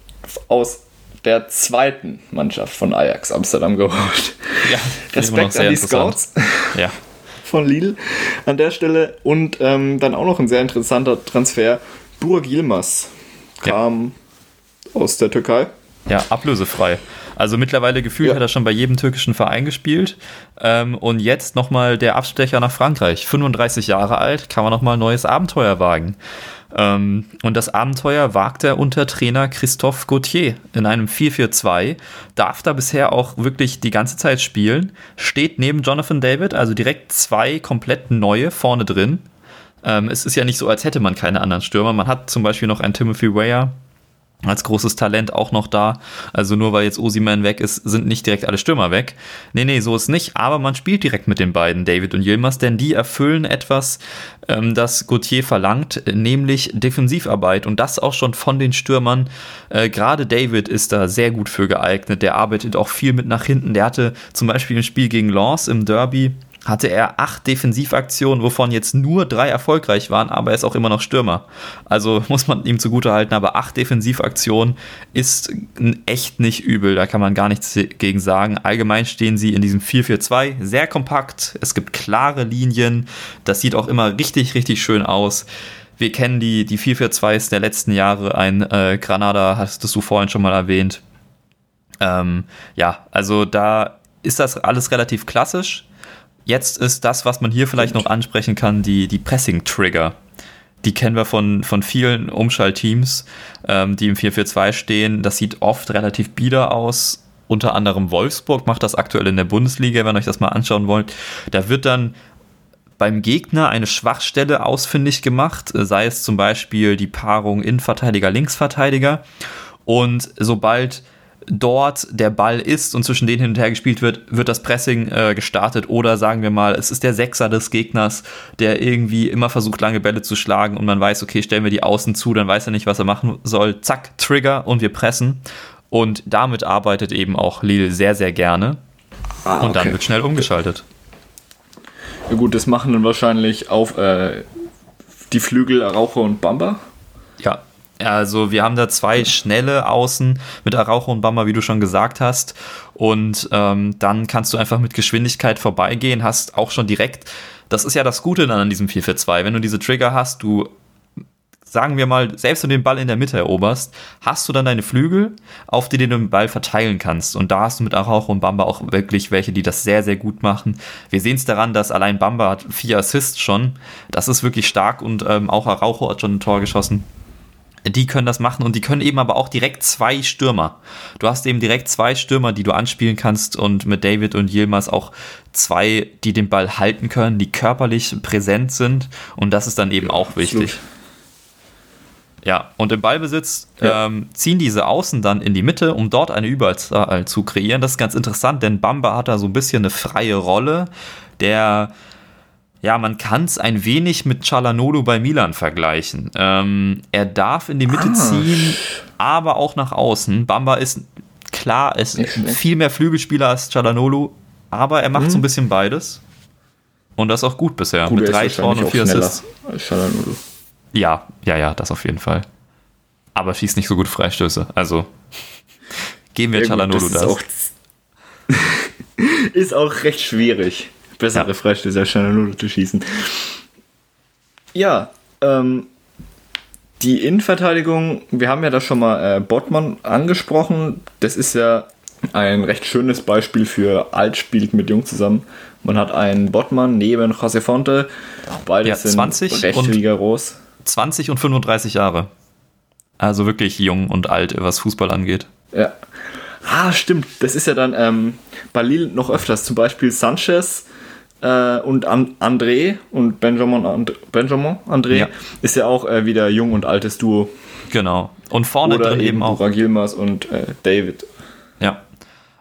aus 0.47 0.83
der 1.25 1.47
zweiten 1.47 2.19
Mannschaft 2.31 2.75
von 2.75 2.93
Ajax 2.93 3.31
Amsterdam 3.31 3.77
geholt. 3.77 4.35
Ja, 4.71 4.79
Respekt 5.13 5.57
an 5.57 5.69
die 5.69 5.75
Scouts 5.75 6.33
ja. 6.77 6.91
von 7.43 7.67
Lille 7.67 7.95
an 8.45 8.57
der 8.57 8.71
Stelle. 8.71 9.17
Und 9.23 9.57
ähm, 9.59 9.99
dann 9.99 10.15
auch 10.15 10.25
noch 10.25 10.39
ein 10.39 10.47
sehr 10.47 10.61
interessanter 10.61 11.23
Transfer. 11.23 11.79
Burak 12.19 12.47
Yilmaz 12.47 13.09
kam 13.61 14.13
ja. 14.85 15.01
aus 15.01 15.17
der 15.17 15.29
Türkei. 15.29 15.67
Ja, 16.09 16.23
ablösefrei. 16.29 16.97
Also 17.35 17.57
mittlerweile 17.57 18.01
gefühlt 18.01 18.29
ja. 18.29 18.35
hat 18.35 18.41
er 18.41 18.47
schon 18.47 18.63
bei 18.63 18.71
jedem 18.71 18.97
türkischen 18.97 19.33
Verein 19.33 19.65
gespielt. 19.65 20.17
Ähm, 20.59 20.97
und 20.97 21.19
jetzt 21.19 21.55
nochmal 21.55 21.97
der 21.97 22.15
Abstecher 22.15 22.59
nach 22.59 22.71
Frankreich. 22.71 23.25
35 23.25 23.87
Jahre 23.87 24.17
alt, 24.17 24.49
kann 24.49 24.63
man 24.63 24.71
nochmal 24.71 24.97
ein 24.97 24.99
neues 24.99 25.25
Abenteuer 25.25 25.79
wagen. 25.79 26.15
Ähm, 26.75 27.25
und 27.43 27.57
das 27.57 27.69
Abenteuer 27.69 28.33
wagt 28.33 28.63
er 28.63 28.79
unter 28.79 29.05
Trainer 29.07 29.47
Christophe 29.47 30.05
Gauthier 30.07 30.55
in 30.73 30.85
einem 30.85 31.07
4-4-2, 31.07 31.97
darf 32.35 32.63
da 32.63 32.73
bisher 32.73 33.13
auch 33.13 33.37
wirklich 33.37 33.79
die 33.79 33.91
ganze 33.91 34.17
Zeit 34.17 34.41
spielen, 34.41 34.91
steht 35.15 35.59
neben 35.59 35.81
Jonathan 35.81 36.21
David, 36.21 36.53
also 36.53 36.73
direkt 36.73 37.11
zwei 37.11 37.59
komplett 37.59 38.11
neue 38.11 38.51
vorne 38.51 38.85
drin. 38.85 39.19
Ähm, 39.83 40.09
es 40.09 40.25
ist 40.25 40.35
ja 40.35 40.45
nicht 40.45 40.57
so, 40.57 40.69
als 40.69 40.83
hätte 40.83 40.99
man 40.99 41.15
keine 41.15 41.41
anderen 41.41 41.61
Stürmer. 41.61 41.93
Man 41.93 42.07
hat 42.07 42.29
zum 42.29 42.43
Beispiel 42.43 42.67
noch 42.67 42.79
einen 42.79 42.93
Timothy 42.93 43.33
Weah, 43.33 43.71
als 44.45 44.63
großes 44.63 44.95
Talent 44.95 45.33
auch 45.33 45.51
noch 45.51 45.67
da. 45.67 45.99
Also 46.33 46.55
nur 46.55 46.73
weil 46.73 46.83
jetzt 46.83 46.99
Osiman 46.99 47.43
weg 47.43 47.59
ist, 47.59 47.75
sind 47.75 48.07
nicht 48.07 48.25
direkt 48.25 48.45
alle 48.47 48.57
Stürmer 48.57 48.91
weg. 48.91 49.15
Nee, 49.53 49.65
nee, 49.65 49.79
so 49.79 49.95
ist 49.95 50.09
nicht. 50.09 50.35
Aber 50.35 50.59
man 50.59 50.75
spielt 50.75 51.03
direkt 51.03 51.27
mit 51.27 51.39
den 51.39 51.53
beiden, 51.53 51.85
David 51.85 52.13
und 52.13 52.23
Yilmaz, 52.23 52.57
denn 52.57 52.77
die 52.77 52.93
erfüllen 52.93 53.45
etwas, 53.45 53.99
ähm, 54.47 54.73
das 54.73 55.07
Gauthier 55.07 55.43
verlangt, 55.43 56.03
nämlich 56.11 56.71
Defensivarbeit. 56.73 57.67
Und 57.67 57.79
das 57.79 57.99
auch 57.99 58.13
schon 58.13 58.33
von 58.33 58.59
den 58.59 58.73
Stürmern. 58.73 59.29
Äh, 59.69 59.89
Gerade 59.89 60.25
David 60.25 60.67
ist 60.67 60.91
da 60.91 61.07
sehr 61.07 61.31
gut 61.31 61.49
für 61.49 61.67
geeignet. 61.67 62.21
Der 62.21 62.35
arbeitet 62.35 62.75
auch 62.75 62.87
viel 62.87 63.13
mit 63.13 63.27
nach 63.27 63.43
hinten. 63.43 63.73
Der 63.73 63.85
hatte 63.85 64.13
zum 64.33 64.47
Beispiel 64.47 64.77
ein 64.77 64.83
Spiel 64.83 65.09
gegen 65.09 65.29
Lens 65.29 65.67
im 65.67 65.85
Derby 65.85 66.31
hatte 66.63 66.87
er 66.87 67.19
acht 67.19 67.47
Defensivaktionen, 67.47 68.43
wovon 68.43 68.71
jetzt 68.71 68.93
nur 68.93 69.25
drei 69.25 69.49
erfolgreich 69.49 70.11
waren, 70.11 70.29
aber 70.29 70.51
er 70.51 70.55
ist 70.55 70.63
auch 70.63 70.75
immer 70.75 70.89
noch 70.89 71.01
Stürmer. 71.01 71.45
Also 71.85 72.23
muss 72.29 72.47
man 72.47 72.65
ihm 72.65 72.77
zugutehalten, 72.77 73.33
aber 73.33 73.55
acht 73.55 73.77
Defensivaktionen 73.77 74.77
ist 75.13 75.51
echt 76.05 76.39
nicht 76.39 76.63
übel, 76.63 76.95
da 76.95 77.07
kann 77.07 77.21
man 77.21 77.33
gar 77.33 77.49
nichts 77.49 77.77
gegen 77.97 78.19
sagen. 78.19 78.59
Allgemein 78.59 79.05
stehen 79.05 79.37
sie 79.37 79.53
in 79.53 79.61
diesem 79.61 79.79
4-4-2 79.79 80.63
sehr 80.63 80.87
kompakt, 80.87 81.57
es 81.61 81.73
gibt 81.73 81.93
klare 81.93 82.43
Linien, 82.43 83.07
das 83.43 83.61
sieht 83.61 83.73
auch 83.73 83.87
immer 83.87 84.17
richtig, 84.17 84.53
richtig 84.53 84.83
schön 84.83 85.01
aus. 85.01 85.47
Wir 85.97 86.11
kennen 86.11 86.39
die, 86.39 86.65
die 86.65 86.79
4-4-2s 86.79 87.49
der 87.49 87.59
letzten 87.59 87.91
Jahre, 87.91 88.35
ein 88.35 88.61
äh, 88.61 88.99
Granada, 88.99 89.57
hast 89.57 89.83
du 89.83 90.01
vorhin 90.01 90.29
schon 90.29 90.41
mal 90.41 90.53
erwähnt. 90.53 91.01
Ähm, 91.99 92.45
ja, 92.75 93.05
also 93.11 93.45
da 93.45 93.99
ist 94.23 94.39
das 94.39 94.57
alles 94.57 94.91
relativ 94.91 95.25
klassisch 95.25 95.85
Jetzt 96.51 96.79
ist 96.79 97.05
das, 97.05 97.23
was 97.23 97.39
man 97.39 97.49
hier 97.49 97.65
vielleicht 97.65 97.93
noch 97.93 98.07
ansprechen 98.07 98.55
kann, 98.55 98.81
die, 98.81 99.07
die 99.07 99.19
Pressing-Trigger. 99.19 100.15
Die 100.83 100.93
kennen 100.93 101.15
wir 101.15 101.23
von, 101.23 101.63
von 101.63 101.81
vielen 101.81 102.27
Umschaltteams, 102.27 103.23
ähm, 103.69 103.95
die 103.95 104.09
im 104.09 104.15
4-4-2 104.15 104.73
stehen. 104.73 105.21
Das 105.21 105.37
sieht 105.37 105.61
oft 105.61 105.91
relativ 105.91 106.31
bieder 106.31 106.73
aus. 106.73 107.25
Unter 107.47 107.73
anderem 107.73 108.11
Wolfsburg 108.11 108.67
macht 108.67 108.83
das 108.83 108.95
aktuell 108.95 109.27
in 109.27 109.37
der 109.37 109.45
Bundesliga, 109.45 110.03
wenn 110.03 110.17
ihr 110.17 110.19
euch 110.19 110.25
das 110.25 110.41
mal 110.41 110.49
anschauen 110.49 110.87
wollt. 110.87 111.13
Da 111.51 111.69
wird 111.69 111.85
dann 111.85 112.15
beim 112.97 113.21
Gegner 113.21 113.69
eine 113.69 113.87
Schwachstelle 113.87 114.65
ausfindig 114.65 115.21
gemacht, 115.21 115.71
sei 115.73 116.05
es 116.05 116.23
zum 116.23 116.35
Beispiel 116.35 116.97
die 116.97 117.07
Paarung 117.07 117.63
Innenverteidiger-Linksverteidiger. 117.63 119.23
Und 119.85 120.29
sobald 120.37 121.01
dort 121.47 122.07
der 122.11 122.29
Ball 122.29 122.59
ist 122.59 122.95
und 122.95 123.03
zwischen 123.03 123.27
denen 123.27 123.41
hin 123.41 123.49
und 123.51 123.57
her 123.57 123.69
gespielt 123.69 124.01
wird, 124.01 124.21
wird 124.29 124.49
das 124.49 124.61
Pressing 124.63 125.07
äh, 125.09 125.33
gestartet 125.35 125.89
oder 125.89 126.17
sagen 126.17 126.41
wir 126.41 126.51
mal, 126.51 126.73
es 126.75 126.91
ist 126.91 127.03
der 127.03 127.13
Sechser 127.13 127.49
des 127.49 127.71
Gegners, 127.71 128.23
der 128.59 128.81
irgendwie 128.81 129.29
immer 129.29 129.49
versucht, 129.49 129.81
lange 129.81 129.99
Bälle 129.99 130.21
zu 130.21 130.35
schlagen 130.35 130.77
und 130.77 130.85
man 130.85 130.99
weiß, 130.99 131.23
okay, 131.23 131.41
stellen 131.41 131.63
wir 131.63 131.71
die 131.71 131.83
Außen 131.83 132.15
zu, 132.15 132.33
dann 132.33 132.47
weiß 132.47 132.67
er 132.67 132.71
nicht, 132.71 132.85
was 132.85 132.99
er 132.99 133.05
machen 133.05 133.39
soll. 133.43 133.81
Zack, 133.81 134.17
Trigger 134.17 134.67
und 134.67 134.81
wir 134.81 134.93
pressen. 134.93 135.41
Und 135.89 136.23
damit 136.25 136.63
arbeitet 136.63 137.11
eben 137.11 137.35
auch 137.35 137.63
Lille 137.63 137.91
sehr, 137.91 138.15
sehr 138.15 138.31
gerne. 138.31 138.77
Ah, 139.43 139.57
okay. 139.57 139.65
Und 139.65 139.75
dann 139.75 139.91
wird 139.91 140.03
schnell 140.03 140.21
umgeschaltet. 140.21 140.83
Ja 142.29 142.37
gut, 142.37 142.55
das 142.55 142.65
machen 142.65 142.93
dann 142.93 143.03
wahrscheinlich 143.03 143.69
auf 143.69 143.97
äh, 143.97 144.43
die 145.33 145.39
Flügel 145.39 145.83
Araujo 145.83 146.21
und 146.21 146.39
Bamba. 146.39 146.79
Ja, 147.39 147.61
also 148.03 148.51
wir 148.51 148.63
haben 148.63 148.75
da 148.75 148.89
zwei 148.89 149.25
schnelle 149.25 149.87
Außen 149.87 150.39
mit 150.63 150.75
Araujo 150.75 151.11
und 151.11 151.21
Bamba, 151.21 151.45
wie 151.45 151.53
du 151.53 151.61
schon 151.61 151.79
gesagt 151.79 152.21
hast. 152.21 152.55
Und 152.93 153.49
ähm, 153.51 153.97
dann 153.99 154.27
kannst 154.27 154.53
du 154.53 154.57
einfach 154.57 154.79
mit 154.79 154.93
Geschwindigkeit 154.93 155.59
vorbeigehen, 155.59 156.23
hast 156.23 156.57
auch 156.57 156.71
schon 156.71 156.87
direkt, 156.87 157.29
das 157.69 157.85
ist 157.85 157.93
ja 157.93 158.03
das 158.03 158.21
Gute 158.21 158.47
dann 158.47 158.59
an 158.59 158.69
diesem 158.69 158.87
4-4-2, 158.87 159.45
wenn 159.45 159.53
du 159.53 159.59
diese 159.59 159.79
Trigger 159.79 160.13
hast, 160.13 160.43
du 160.43 160.69
sagen 161.71 161.95
wir 161.95 162.05
mal, 162.05 162.37
selbst 162.37 162.63
wenn 162.63 162.69
du 162.69 162.75
den 162.75 162.83
Ball 162.83 162.99
in 162.99 163.07
der 163.07 163.15
Mitte 163.15 163.37
eroberst, 163.37 163.95
hast 164.19 164.47
du 164.49 164.51
dann 164.51 164.65
deine 164.65 164.81
Flügel, 164.81 165.37
auf 165.67 165.87
die 165.87 165.97
du 165.97 166.05
den 166.05 166.29
Ball 166.29 166.49
verteilen 166.49 166.99
kannst. 166.99 167.33
Und 167.37 167.49
da 167.49 167.61
hast 167.61 167.79
du 167.79 167.85
mit 167.85 167.93
Araujo 167.93 168.29
und 168.29 168.41
Bamba 168.41 168.65
auch 168.65 168.91
wirklich 168.91 169.31
welche, 169.31 169.53
die 169.53 169.61
das 169.61 169.83
sehr, 169.83 170.03
sehr 170.03 170.17
gut 170.17 170.43
machen. 170.43 170.77
Wir 171.09 171.21
sehen 171.21 171.37
es 171.37 171.45
daran, 171.45 171.73
dass 171.73 171.89
allein 171.89 172.19
Bamba 172.19 172.49
hat 172.49 172.65
vier 172.69 172.97
Assists 172.97 173.39
schon. 173.39 173.79
Das 174.11 174.27
ist 174.27 174.43
wirklich 174.43 174.67
stark 174.67 175.01
und 175.01 175.23
ähm, 175.25 175.49
auch 175.49 175.65
Araujo 175.65 176.09
hat 176.09 176.19
schon 176.19 176.35
ein 176.35 176.39
Tor 176.41 176.59
geschossen. 176.59 177.05
Die 177.87 178.05
können 178.05 178.27
das 178.27 178.39
machen 178.39 178.63
und 178.63 178.75
die 178.75 178.81
können 178.81 179.01
eben 179.01 179.17
aber 179.17 179.35
auch 179.35 179.49
direkt 179.49 179.83
zwei 179.83 180.21
Stürmer. 180.21 180.79
Du 181.19 181.27
hast 181.27 181.45
eben 181.47 181.59
direkt 181.59 181.87
zwei 181.87 182.13
Stürmer, 182.13 182.53
die 182.53 182.63
du 182.63 182.71
anspielen 182.71 183.15
kannst 183.15 183.55
und 183.55 183.85
mit 183.85 184.03
David 184.03 184.35
und 184.35 184.51
Yilmaz 184.51 184.87
auch 184.87 185.11
zwei, 185.51 186.07
die 186.23 186.33
den 186.33 186.47
Ball 186.47 186.77
halten 186.77 187.09
können, 187.09 187.39
die 187.39 187.51
körperlich 187.51 188.15
präsent 188.21 188.71
sind 188.71 189.09
und 189.35 189.51
das 189.51 189.65
ist 189.65 189.79
dann 189.79 189.91
eben 189.91 190.11
auch 190.11 190.35
wichtig. 190.35 190.73
Absolut. 190.73 190.91
Ja, 192.43 192.71
und 192.77 192.91
im 192.91 193.01
Ballbesitz 193.01 193.67
ja. 193.79 194.05
ähm, 194.07 194.29
ziehen 194.33 194.57
diese 194.57 194.87
Außen 194.87 195.21
dann 195.21 195.41
in 195.41 195.53
die 195.53 195.61
Mitte, 195.61 195.93
um 195.93 196.09
dort 196.09 196.31
eine 196.31 196.47
Überzahl 196.47 197.25
zu 197.25 197.43
kreieren. 197.43 197.81
Das 197.81 197.91
ist 197.91 197.97
ganz 197.97 198.15
interessant, 198.15 198.63
denn 198.63 198.81
Bamba 198.81 199.15
hat 199.15 199.27
da 199.27 199.37
so 199.37 199.45
ein 199.45 199.53
bisschen 199.53 199.83
eine 199.83 199.91
freie 199.91 200.35
Rolle. 200.35 200.85
Der, 201.39 201.91
ja, 202.81 202.97
man 202.97 203.17
kann 203.17 203.45
es 203.45 203.57
ein 203.57 203.85
wenig 203.85 204.25
mit 204.25 204.43
Chalanolo 204.43 205.03
bei 205.03 205.19
Milan 205.19 205.53
vergleichen. 205.53 206.31
Ähm, 206.35 207.01
er 207.11 207.25
darf 207.25 207.69
in 207.69 207.79
die 207.79 207.87
Mitte 207.87 208.09
ah. 208.09 208.13
ziehen, 208.13 208.75
aber 209.17 209.57
auch 209.57 209.75
nach 209.75 209.91
außen. 209.91 210.47
Bamba 210.47 210.75
ist 210.75 211.01
klar, 211.51 211.97
ist 211.97 212.19
viel 212.19 212.75
mehr 212.75 212.89
Flügelspieler 212.89 213.49
als 213.49 213.69
Chalanolo, 213.69 214.33
aber 214.71 215.03
er 215.03 215.09
macht 215.09 215.25
hm. 215.25 215.29
so 215.31 215.37
ein 215.37 215.41
bisschen 215.41 215.69
beides. 215.69 216.21
Und 217.15 217.27
das 217.27 217.43
auch 217.43 217.57
gut 217.57 217.75
bisher. 217.75 218.07
Gut, 218.07 218.21
mit 218.21 218.31
drei 218.31 218.47
Toren 218.47 218.79
und 218.79 218.89
vier 218.89 219.03
Assists. 219.03 219.43
Ja, 220.93 221.27
ja, 221.45 221.57
ja, 221.57 221.73
das 221.75 221.91
auf 221.91 222.03
jeden 222.03 222.17
Fall. 222.17 222.41
Aber 223.33 223.53
schießt 223.53 223.77
nicht 223.77 223.87
so 223.87 223.95
gut 223.95 224.07
Freistöße. 224.07 224.67
Also 224.73 225.05
geben 226.33 226.53
wir 226.53 226.61
ja, 226.61 226.67
Chalanolo 226.67 227.09
das. 227.09 227.21
Ist 227.21 227.23
auch, 227.23 227.41
ist 229.53 229.73
auch 229.73 230.03
recht 230.03 230.19
schwierig, 230.19 230.89
bessere 231.21 231.47
ja. 231.47 231.53
Freistöße 231.53 231.99
als 231.99 232.09
Chalanolo 232.09 232.53
zu 232.53 232.67
schießen. 232.67 233.03
Ja, 234.73 235.11
ähm, 235.41 235.87
die 237.01 237.25
Innenverteidigung, 237.25 238.23
wir 238.31 238.49
haben 238.49 238.63
ja 238.63 238.69
da 238.69 238.81
schon 238.81 238.99
mal 238.99 239.37
äh, 239.37 239.39
Bottmann 239.39 239.97
angesprochen. 240.03 240.99
Das 241.19 241.37
ist 241.37 241.55
ja 241.55 241.85
ein 242.33 242.63
recht 242.63 242.85
schönes 242.85 243.21
Beispiel 243.21 243.65
für 243.65 244.13
alt 244.13 244.37
spielt 244.37 244.73
mit 244.73 244.89
Jung 244.89 245.05
zusammen. 245.05 245.43
Man 245.83 245.97
hat 245.97 246.11
einen 246.11 246.51
Bottmann 246.51 246.97
neben 246.97 247.33
José 247.33 247.61
Fonte. 247.61 248.07
Beide 248.65 248.89
ja, 248.89 248.95
sind 248.95 249.19
recht 249.63 249.87
rigoros. 249.87 250.57
20 250.83 251.31
und 251.31 251.39
35 251.39 251.95
Jahre. 251.95 252.27
Also 253.17 253.45
wirklich 253.45 253.79
jung 253.79 254.09
und 254.09 254.29
alt, 254.29 254.55
was 254.59 254.79
Fußball 254.79 255.11
angeht. 255.11 255.47
Ja. 255.71 255.93
Ah, 256.63 256.91
stimmt. 256.91 257.25
Das 257.39 257.55
ist 257.55 257.65
ja 257.65 257.73
dann 257.73 257.95
ähm, 257.97 258.35
bei 258.73 258.83
Lille 258.83 259.07
noch 259.07 259.31
öfters. 259.31 259.63
Zum 259.65 259.75
Beispiel 259.75 260.11
Sanchez 260.11 260.85
äh, 261.41 261.79
und 261.79 262.05
An 262.05 262.35
André 262.39 262.97
und 263.11 263.39
Benjamin, 263.39 263.85
And 263.85 264.13
Benjamin 264.31 264.77
André 264.87 265.15
ja. 265.15 265.27
ist 265.61 265.75
ja 265.75 265.85
auch 265.85 266.05
äh, 266.07 266.25
wieder 266.25 266.49
jung 266.49 266.73
und 266.73 266.85
altes 266.85 267.17
Duo. 267.17 267.49
Genau. 267.91 268.31
Und 268.49 268.65
vorne 268.65 268.95
Oder 268.95 269.09
drin 269.09 269.19
eben, 269.19 269.27
eben 269.27 269.43
auch. 269.43 269.59
Gilmas 269.71 270.13
und 270.13 270.51
äh, 270.51 270.65
David. 270.83 271.25
Ja. 271.79 272.01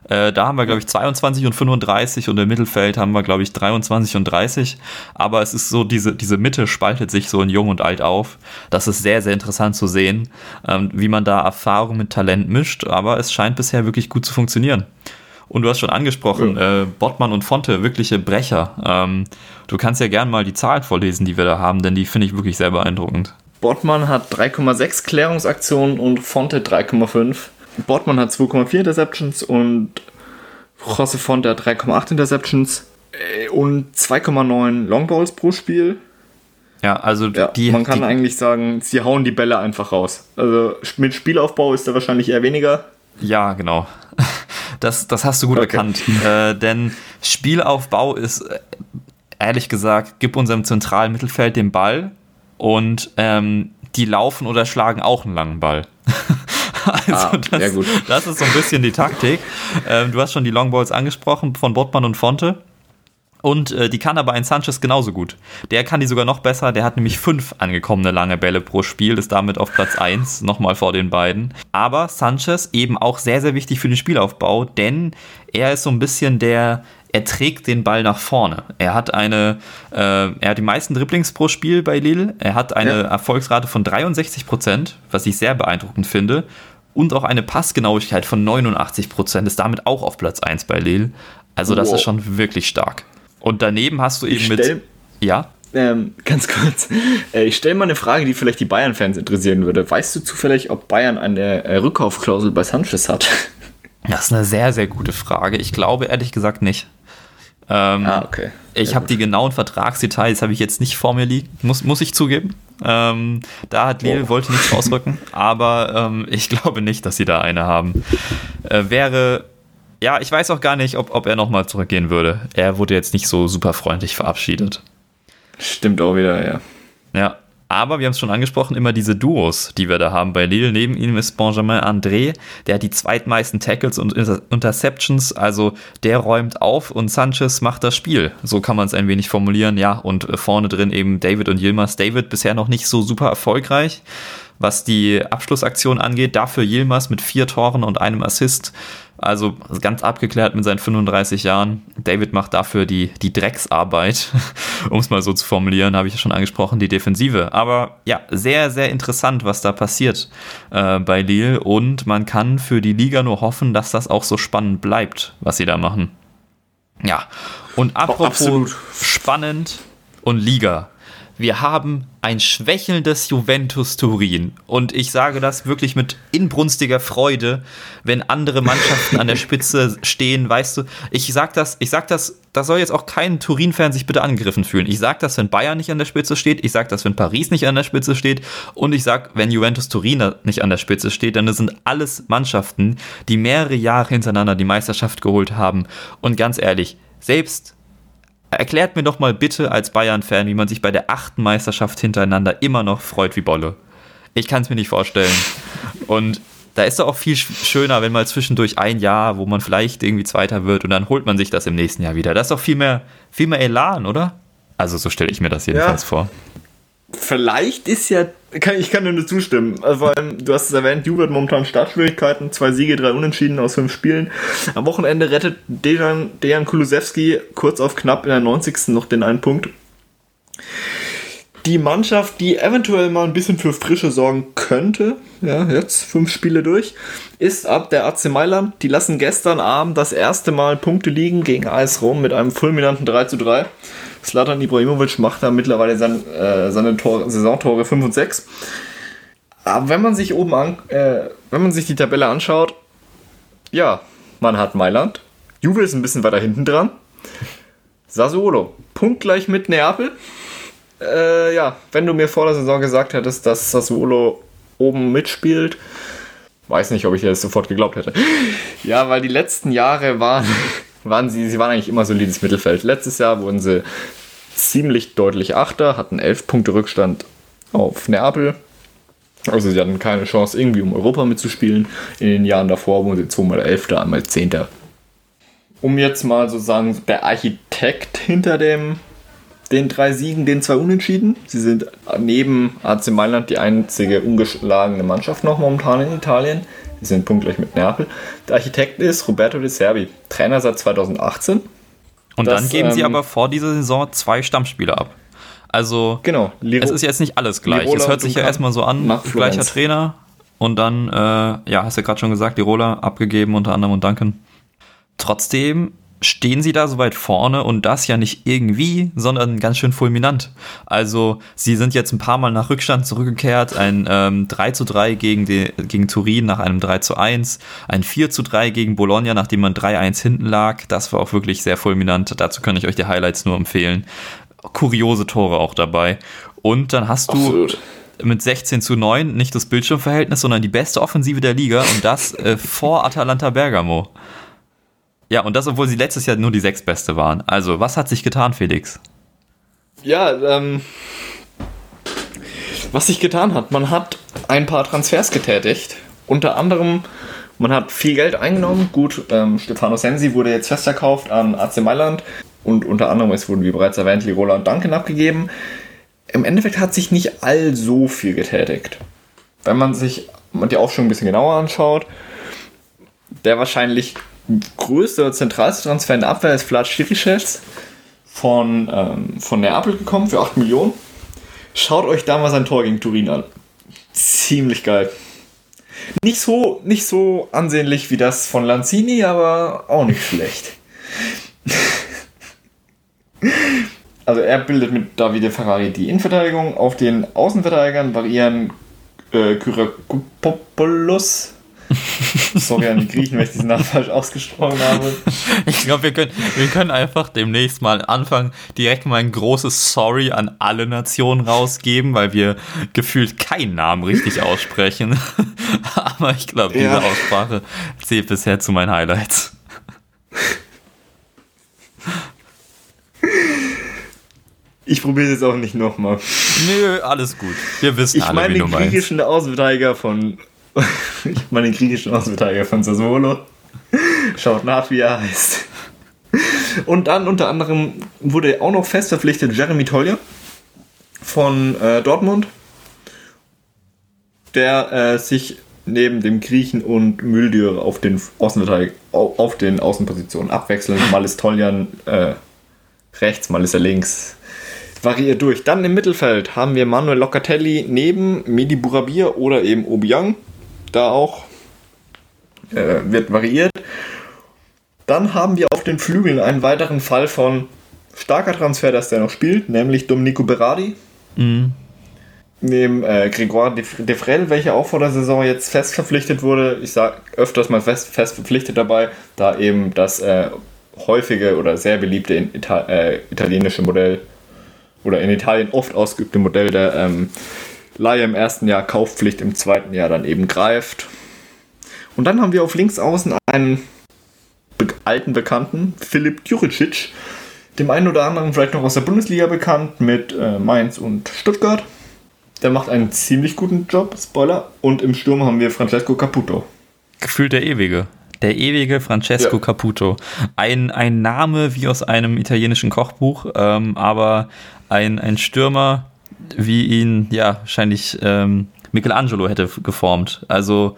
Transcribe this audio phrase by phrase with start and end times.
[0.09, 3.43] Äh, da haben wir, glaube ich, 22 und 35 und im Mittelfeld haben wir, glaube
[3.43, 4.79] ich, 23 und 30.
[5.15, 8.39] Aber es ist so, diese, diese Mitte spaltet sich so in Jung und Alt auf.
[8.71, 10.29] Das ist sehr, sehr interessant zu sehen,
[10.67, 12.87] ähm, wie man da Erfahrung mit Talent mischt.
[12.87, 14.85] Aber es scheint bisher wirklich gut zu funktionieren.
[15.51, 16.83] Und du hast schon angesprochen, ja.
[16.83, 18.77] äh, Bottmann und Fonte, wirkliche Brecher.
[18.85, 19.25] Ähm,
[19.67, 22.29] du kannst ja gern mal die Zahlen vorlesen, die wir da haben, denn die finde
[22.29, 23.35] ich wirklich sehr beeindruckend.
[23.61, 27.37] Bottmann hat 3,6 Klärungsaktionen und Fonte 3,5.
[27.89, 29.91] Bortmann hat 2,4 Interceptions und
[30.87, 35.97] José Fonte hat 3,8 Interceptions äh, und 2,9 Longballs pro Spiel.
[36.81, 37.73] Ja, also ja, die.
[37.73, 40.29] Man kann die, eigentlich sagen, sie hauen die Bälle einfach raus.
[40.37, 42.85] Also mit Spielaufbau ist da wahrscheinlich eher weniger.
[43.21, 43.89] Ja, genau.
[44.81, 45.77] Das, das hast du gut okay.
[45.77, 46.03] erkannt.
[46.25, 48.59] Äh, denn Spielaufbau ist, äh,
[49.39, 52.13] ehrlich gesagt, gib unserem zentralen Mittelfeld den Ball
[52.57, 55.87] und ähm, die laufen oder schlagen auch einen langen Ball.
[56.83, 57.75] Also ah, das,
[58.09, 59.39] das, ist so ein bisschen die Taktik.
[59.87, 62.63] Ähm, du hast schon die Longballs angesprochen von Bottmann und Fonte.
[63.43, 65.37] Und äh, die kann aber ein Sanchez genauso gut.
[65.71, 66.73] Der kann die sogar noch besser.
[66.73, 70.75] Der hat nämlich fünf angekommene lange Bälle pro Spiel, ist damit auf Platz 1, nochmal
[70.75, 71.55] vor den beiden.
[71.73, 75.13] Aber Sanchez eben auch sehr, sehr wichtig für den Spielaufbau, denn
[75.53, 78.63] er ist so ein bisschen der, er trägt den Ball nach vorne.
[78.79, 79.59] Er hat eine,
[79.91, 82.35] äh, er hat die meisten Dribblings pro Spiel bei Lille.
[82.39, 83.09] Er hat eine ja.
[83.09, 86.45] Erfolgsrate von 63 Prozent, was ich sehr beeindruckend finde
[86.95, 91.11] und auch eine Passgenauigkeit von 89 Prozent ist damit auch auf Platz 1 bei Lille.
[91.55, 91.97] Also das wow.
[91.97, 93.05] ist schon wirklich stark.
[93.41, 94.83] Und daneben hast du eben mit...
[95.21, 95.51] Ja?
[95.73, 96.89] Ähm, ganz kurz.
[97.33, 99.89] Äh, ich stelle mal eine Frage, die vielleicht die Bayern-Fans interessieren würde.
[99.89, 103.29] Weißt du zufällig, ob Bayern eine äh, Rückkaufklausel bei Sanchez hat?
[104.09, 105.59] Das ist eine sehr, sehr gute Frage.
[105.59, 106.87] Ich glaube ehrlich gesagt nicht.
[107.69, 108.51] Ähm, ah, okay.
[108.75, 112.15] Ich habe die genauen Vertragsdetails habe ich jetzt nicht vor mir liegen, muss, muss ich
[112.15, 112.55] zugeben.
[112.83, 114.29] Ähm, da hat Lille, oh.
[114.29, 118.05] wollte nichts ausrücken, aber ähm, ich glaube nicht, dass sie da eine haben.
[118.69, 119.45] Äh, wäre,
[120.03, 122.41] ja, ich weiß auch gar nicht, ob, ob er nochmal zurückgehen würde.
[122.55, 124.83] Er wurde jetzt nicht so super freundlich verabschiedet.
[125.59, 126.61] Stimmt auch wieder, ja.
[127.13, 127.37] Ja,
[127.71, 130.73] aber wir haben es schon angesprochen, immer diese Duos, die wir da haben bei Lille.
[130.73, 132.35] Neben ihm ist Benjamin André,
[132.67, 137.95] der hat die zweitmeisten Tackles und Interceptions, also der räumt auf und Sanchez macht das
[137.95, 138.33] Spiel.
[138.43, 139.93] So kann man es ein wenig formulieren, ja.
[139.93, 141.95] Und vorne drin eben David und Yilmaz.
[141.95, 144.03] David bisher noch nicht so super erfolgreich,
[144.61, 146.37] was die Abschlussaktion angeht.
[146.37, 148.73] Dafür Yilmaz mit vier Toren und einem Assist.
[149.19, 151.83] Also ganz abgeklärt mit seinen 35 Jahren.
[151.99, 154.33] David macht dafür die, die Drecksarbeit,
[154.91, 157.53] um es mal so zu formulieren, habe ich ja schon angesprochen, die Defensive.
[157.53, 160.31] Aber ja, sehr, sehr interessant, was da passiert
[160.71, 161.61] äh, bei Lille.
[161.61, 165.57] Und man kann für die Liga nur hoffen, dass das auch so spannend bleibt, was
[165.57, 166.13] sie da machen.
[167.03, 167.25] Ja,
[167.77, 168.77] und apropos absolut.
[168.93, 169.81] spannend
[170.23, 170.91] und Liga.
[171.41, 174.53] Wir haben ein schwächelndes Juventus Turin.
[174.67, 177.63] Und ich sage das wirklich mit inbrunstiger Freude,
[178.05, 180.83] wenn andere Mannschaften an der Spitze stehen, weißt du.
[181.11, 184.65] Ich sag das, ich sag das, da soll jetzt auch kein Turin-Fan sich bitte angegriffen
[184.65, 184.85] fühlen.
[184.87, 186.63] Ich sag das, wenn Bayern nicht an der Spitze steht.
[186.63, 188.43] Ich sag das, wenn Paris nicht an der Spitze steht.
[188.75, 192.97] Und ich sag, wenn Juventus Turin nicht an der Spitze steht, dann sind alles Mannschaften,
[193.31, 195.87] die mehrere Jahre hintereinander die Meisterschaft geholt haben.
[196.21, 197.77] Und ganz ehrlich, selbst
[198.51, 202.63] Erklärt mir doch mal bitte als Bayern-Fan, wie man sich bei der achten Meisterschaft hintereinander
[202.63, 203.77] immer noch freut wie Bolle.
[204.35, 205.33] Ich kann es mir nicht vorstellen.
[206.07, 206.41] Und
[206.75, 210.25] da ist doch auch viel schöner, wenn mal zwischendurch ein Jahr, wo man vielleicht irgendwie
[210.25, 212.35] Zweiter wird und dann holt man sich das im nächsten Jahr wieder.
[212.35, 214.41] Das ist doch viel mehr, viel mehr Elan, oder?
[214.77, 216.09] Also so stelle ich mir das jedenfalls ja.
[216.09, 216.31] vor
[217.13, 218.27] vielleicht ist ja,
[218.59, 219.77] kann, ich kann dir nur zustimmen.
[219.83, 223.59] Also, vor allem, du hast es erwähnt, Juve hat momentan Startschwierigkeiten, zwei Siege, drei Unentschieden
[223.59, 224.31] aus fünf Spielen.
[224.75, 228.89] Am Wochenende rettet Dejan, Dejan Kulusewski kurz auf knapp in der 90.
[228.89, 229.69] noch den einen Punkt.
[231.67, 236.63] Die Mannschaft, die eventuell mal ein bisschen für Frische sorgen könnte, ja, jetzt fünf Spiele
[236.63, 236.95] durch,
[237.39, 238.75] ist ab der AC Mailand.
[238.83, 243.05] Die lassen gestern Abend das erste Mal Punkte liegen gegen AS Rom mit einem fulminanten
[243.05, 243.67] 3 zu 3.
[244.25, 248.47] Slatan Ibrahimovic macht da mittlerweile sein, äh, seine Tor Saisontore 5 und 6.
[249.65, 252.75] Aber wenn man sich oben an, äh, wenn man sich die Tabelle anschaut,
[253.71, 254.01] ja,
[254.41, 255.21] man hat Mailand.
[255.61, 256.91] Juve ist ein bisschen weiter hinten dran.
[258.09, 260.13] Sassuolo, punktgleich mit Neapel.
[261.01, 264.43] Äh, ja, wenn du mir vor der Saison gesagt hättest, dass Sassuolo
[264.79, 265.77] oben mitspielt,
[266.69, 268.13] weiß nicht, ob ich dir das sofort geglaubt hätte.
[268.83, 270.47] Ja, weil die letzten Jahre waren
[271.05, 272.83] waren sie, sie waren eigentlich immer solides Mittelfeld.
[272.83, 273.83] Letztes Jahr wurden sie
[274.55, 277.25] ziemlich deutlich Achter, hatten elf Punkte Rückstand
[277.73, 278.55] auf Neapel.
[279.51, 281.89] Also sie hatten keine Chance, irgendwie um Europa mitzuspielen.
[282.19, 284.69] In den Jahren davor wurden sie zweimal Elfter, einmal Zehnter.
[285.81, 288.97] Um jetzt mal sozusagen der Architekt hinter dem,
[289.73, 291.37] den drei Siegen, den zwei Unentschieden.
[291.47, 291.87] Sie sind
[292.19, 296.63] neben AC Mailand die einzige ungeschlagene Mannschaft noch momentan in Italien.
[297.01, 298.07] Die sind punktgleich mit Neapel.
[298.49, 301.61] Der Architekt ist Roberto De Serbi, Trainer seit 2018.
[302.37, 305.15] Und das, dann geben ähm, sie aber vor dieser Saison zwei Stammspieler ab.
[305.69, 307.83] Also, genau, Liro es ist jetzt nicht alles gleich.
[307.83, 310.15] Lirola es hört sich ja erstmal so an, gleicher Trainer.
[310.59, 313.95] Und dann, äh, ja, hast du ja gerade schon gesagt, die Roller abgegeben unter anderem
[313.95, 314.39] und Duncan.
[315.17, 319.93] Trotzdem stehen sie da so weit vorne und das ja nicht irgendwie, sondern ganz schön
[319.93, 320.51] fulminant.
[320.87, 325.15] Also sie sind jetzt ein paar Mal nach Rückstand zurückgekehrt, ein ähm, 3 zu 3
[325.15, 329.33] gegen, die, gegen Turin nach einem 3 zu 1, ein 4 zu 3 gegen Bologna,
[329.33, 330.85] nachdem man 3-1 hinten lag.
[330.89, 332.35] Das war auch wirklich sehr fulminant.
[332.37, 334.05] Dazu kann ich euch die Highlights nur empfehlen.
[334.63, 336.19] Kuriose Tore auch dabei.
[336.61, 337.79] Und dann hast du Absolut.
[338.23, 342.35] mit 16 zu 9 nicht das Bildschirmverhältnis, sondern die beste Offensive der Liga und das
[342.35, 344.11] äh, vor Atalanta Bergamo.
[345.31, 347.43] Ja, und das, obwohl sie letztes Jahr nur die sechstbeste waren.
[347.47, 348.99] Also, was hat sich getan, Felix?
[350.03, 350.81] Ja, ähm,
[352.91, 355.97] was sich getan hat, man hat ein paar Transfers getätigt.
[356.27, 357.05] Unter anderem,
[357.59, 358.89] man hat viel Geld eingenommen.
[358.91, 362.25] Gut, ähm, Stefano Sensi wurde jetzt festverkauft an AC Mailand.
[362.65, 365.49] Und unter anderem, es wurden, wie bereits erwähnt, Lirola und Duncan abgegeben.
[366.33, 368.99] Im Endeffekt hat sich nicht all so viel getätigt.
[369.63, 372.07] Wenn man sich die Aufstellung ein bisschen genauer anschaut,
[373.45, 374.15] der wahrscheinlich
[374.77, 377.63] größte oder zentralste Transfer in der Abwehr ist Vlad Chiriches
[378.25, 380.93] von, ähm, von Neapel gekommen für 8 Millionen.
[381.75, 383.45] Schaut euch damals ein Tor gegen Turin an.
[384.13, 385.11] Ziemlich geil.
[386.25, 390.73] Nicht so, nicht so ansehnlich wie das von Lanzini, aber auch nicht schlecht.
[394.25, 396.77] also er bildet mit Davide Ferrari die Innenverteidigung.
[396.77, 398.73] Auf den Außenverteidigern variieren
[399.33, 401.55] äh, Kyrakopoulos,
[402.55, 405.13] Sorry an die Griechen, wenn ich diesen Namen falsch ausgesprochen habe.
[405.67, 410.31] Ich glaube, wir können, wir können einfach demnächst mal anfangen, direkt mal ein großes Sorry
[410.31, 412.57] an alle Nationen rausgeben, weil wir
[412.93, 415.19] gefühlt keinen Namen richtig aussprechen.
[415.95, 416.99] Aber ich glaube, diese ja.
[416.99, 417.63] Aussprache
[418.05, 419.57] zählt bisher zu meinen Highlights.
[424.87, 426.19] Ich probiere es jetzt auch nicht nochmal.
[426.67, 427.55] Nö, alles gut.
[427.81, 428.75] Wir wissen ich alle, meine wie du meinst.
[428.75, 430.39] Ich meine den griechischen Außenverteidiger von
[431.25, 433.41] ich meine den griechischen Außenverteidiger von Sassuolo.
[434.37, 435.67] Schaut nach, wie er heißt.
[436.87, 440.19] Und dann unter anderem wurde auch noch fest verpflichtet Jeremy Tolja
[441.21, 442.47] von äh, Dortmund,
[444.55, 448.21] der äh, sich neben dem Griechen und Müldür auf den
[449.13, 451.01] auf den Außenpositionen abwechseln.
[451.11, 452.35] Mal ist Toljan äh,
[453.21, 454.37] rechts, mal ist er links.
[455.03, 455.65] Variiert durch.
[455.65, 460.37] Dann im Mittelfeld haben wir Manuel Locatelli neben Medi Burabir oder eben Obiang
[460.93, 461.45] da auch.
[462.73, 463.73] Äh, wird variiert.
[465.07, 467.67] Dann haben wir auf den Flügeln einen weiteren Fall von
[468.17, 470.95] starker Transfer, dass der noch spielt, nämlich Domenico Berardi.
[471.37, 471.73] Mhm.
[472.61, 476.79] Neben äh, Grégoire Defrel, welcher auch vor der Saison jetzt fest verpflichtet wurde.
[476.83, 480.51] Ich sage öfters mal fest, fest verpflichtet dabei, da eben das äh,
[481.07, 484.21] häufige oder sehr beliebte Ita äh, italienische Modell
[485.03, 487.31] oder in Italien oft ausgeübte Modell der ähm,
[488.01, 491.07] Laie im ersten Jahr, Kaufpflicht im zweiten Jahr dann eben greift.
[492.17, 493.83] Und dann haben wir auf links außen einen
[495.05, 497.11] alten Bekannten, Philipp Juricic,
[497.79, 501.83] dem einen oder anderen vielleicht noch aus der Bundesliga bekannt, mit äh, Mainz und Stuttgart.
[502.63, 504.71] Der macht einen ziemlich guten Job, Spoiler.
[504.81, 506.65] Und im Sturm haben wir Francesco Caputo.
[507.21, 508.07] Gefühlt der ewige.
[508.41, 509.61] Der ewige Francesco ja.
[509.61, 510.17] Caputo.
[510.57, 514.49] Ein, ein Name wie aus einem italienischen Kochbuch, ähm, aber
[514.89, 516.10] ein, ein Stürmer,
[516.57, 520.45] wie ihn ja wahrscheinlich ähm, Michelangelo hätte geformt.
[520.49, 520.97] Also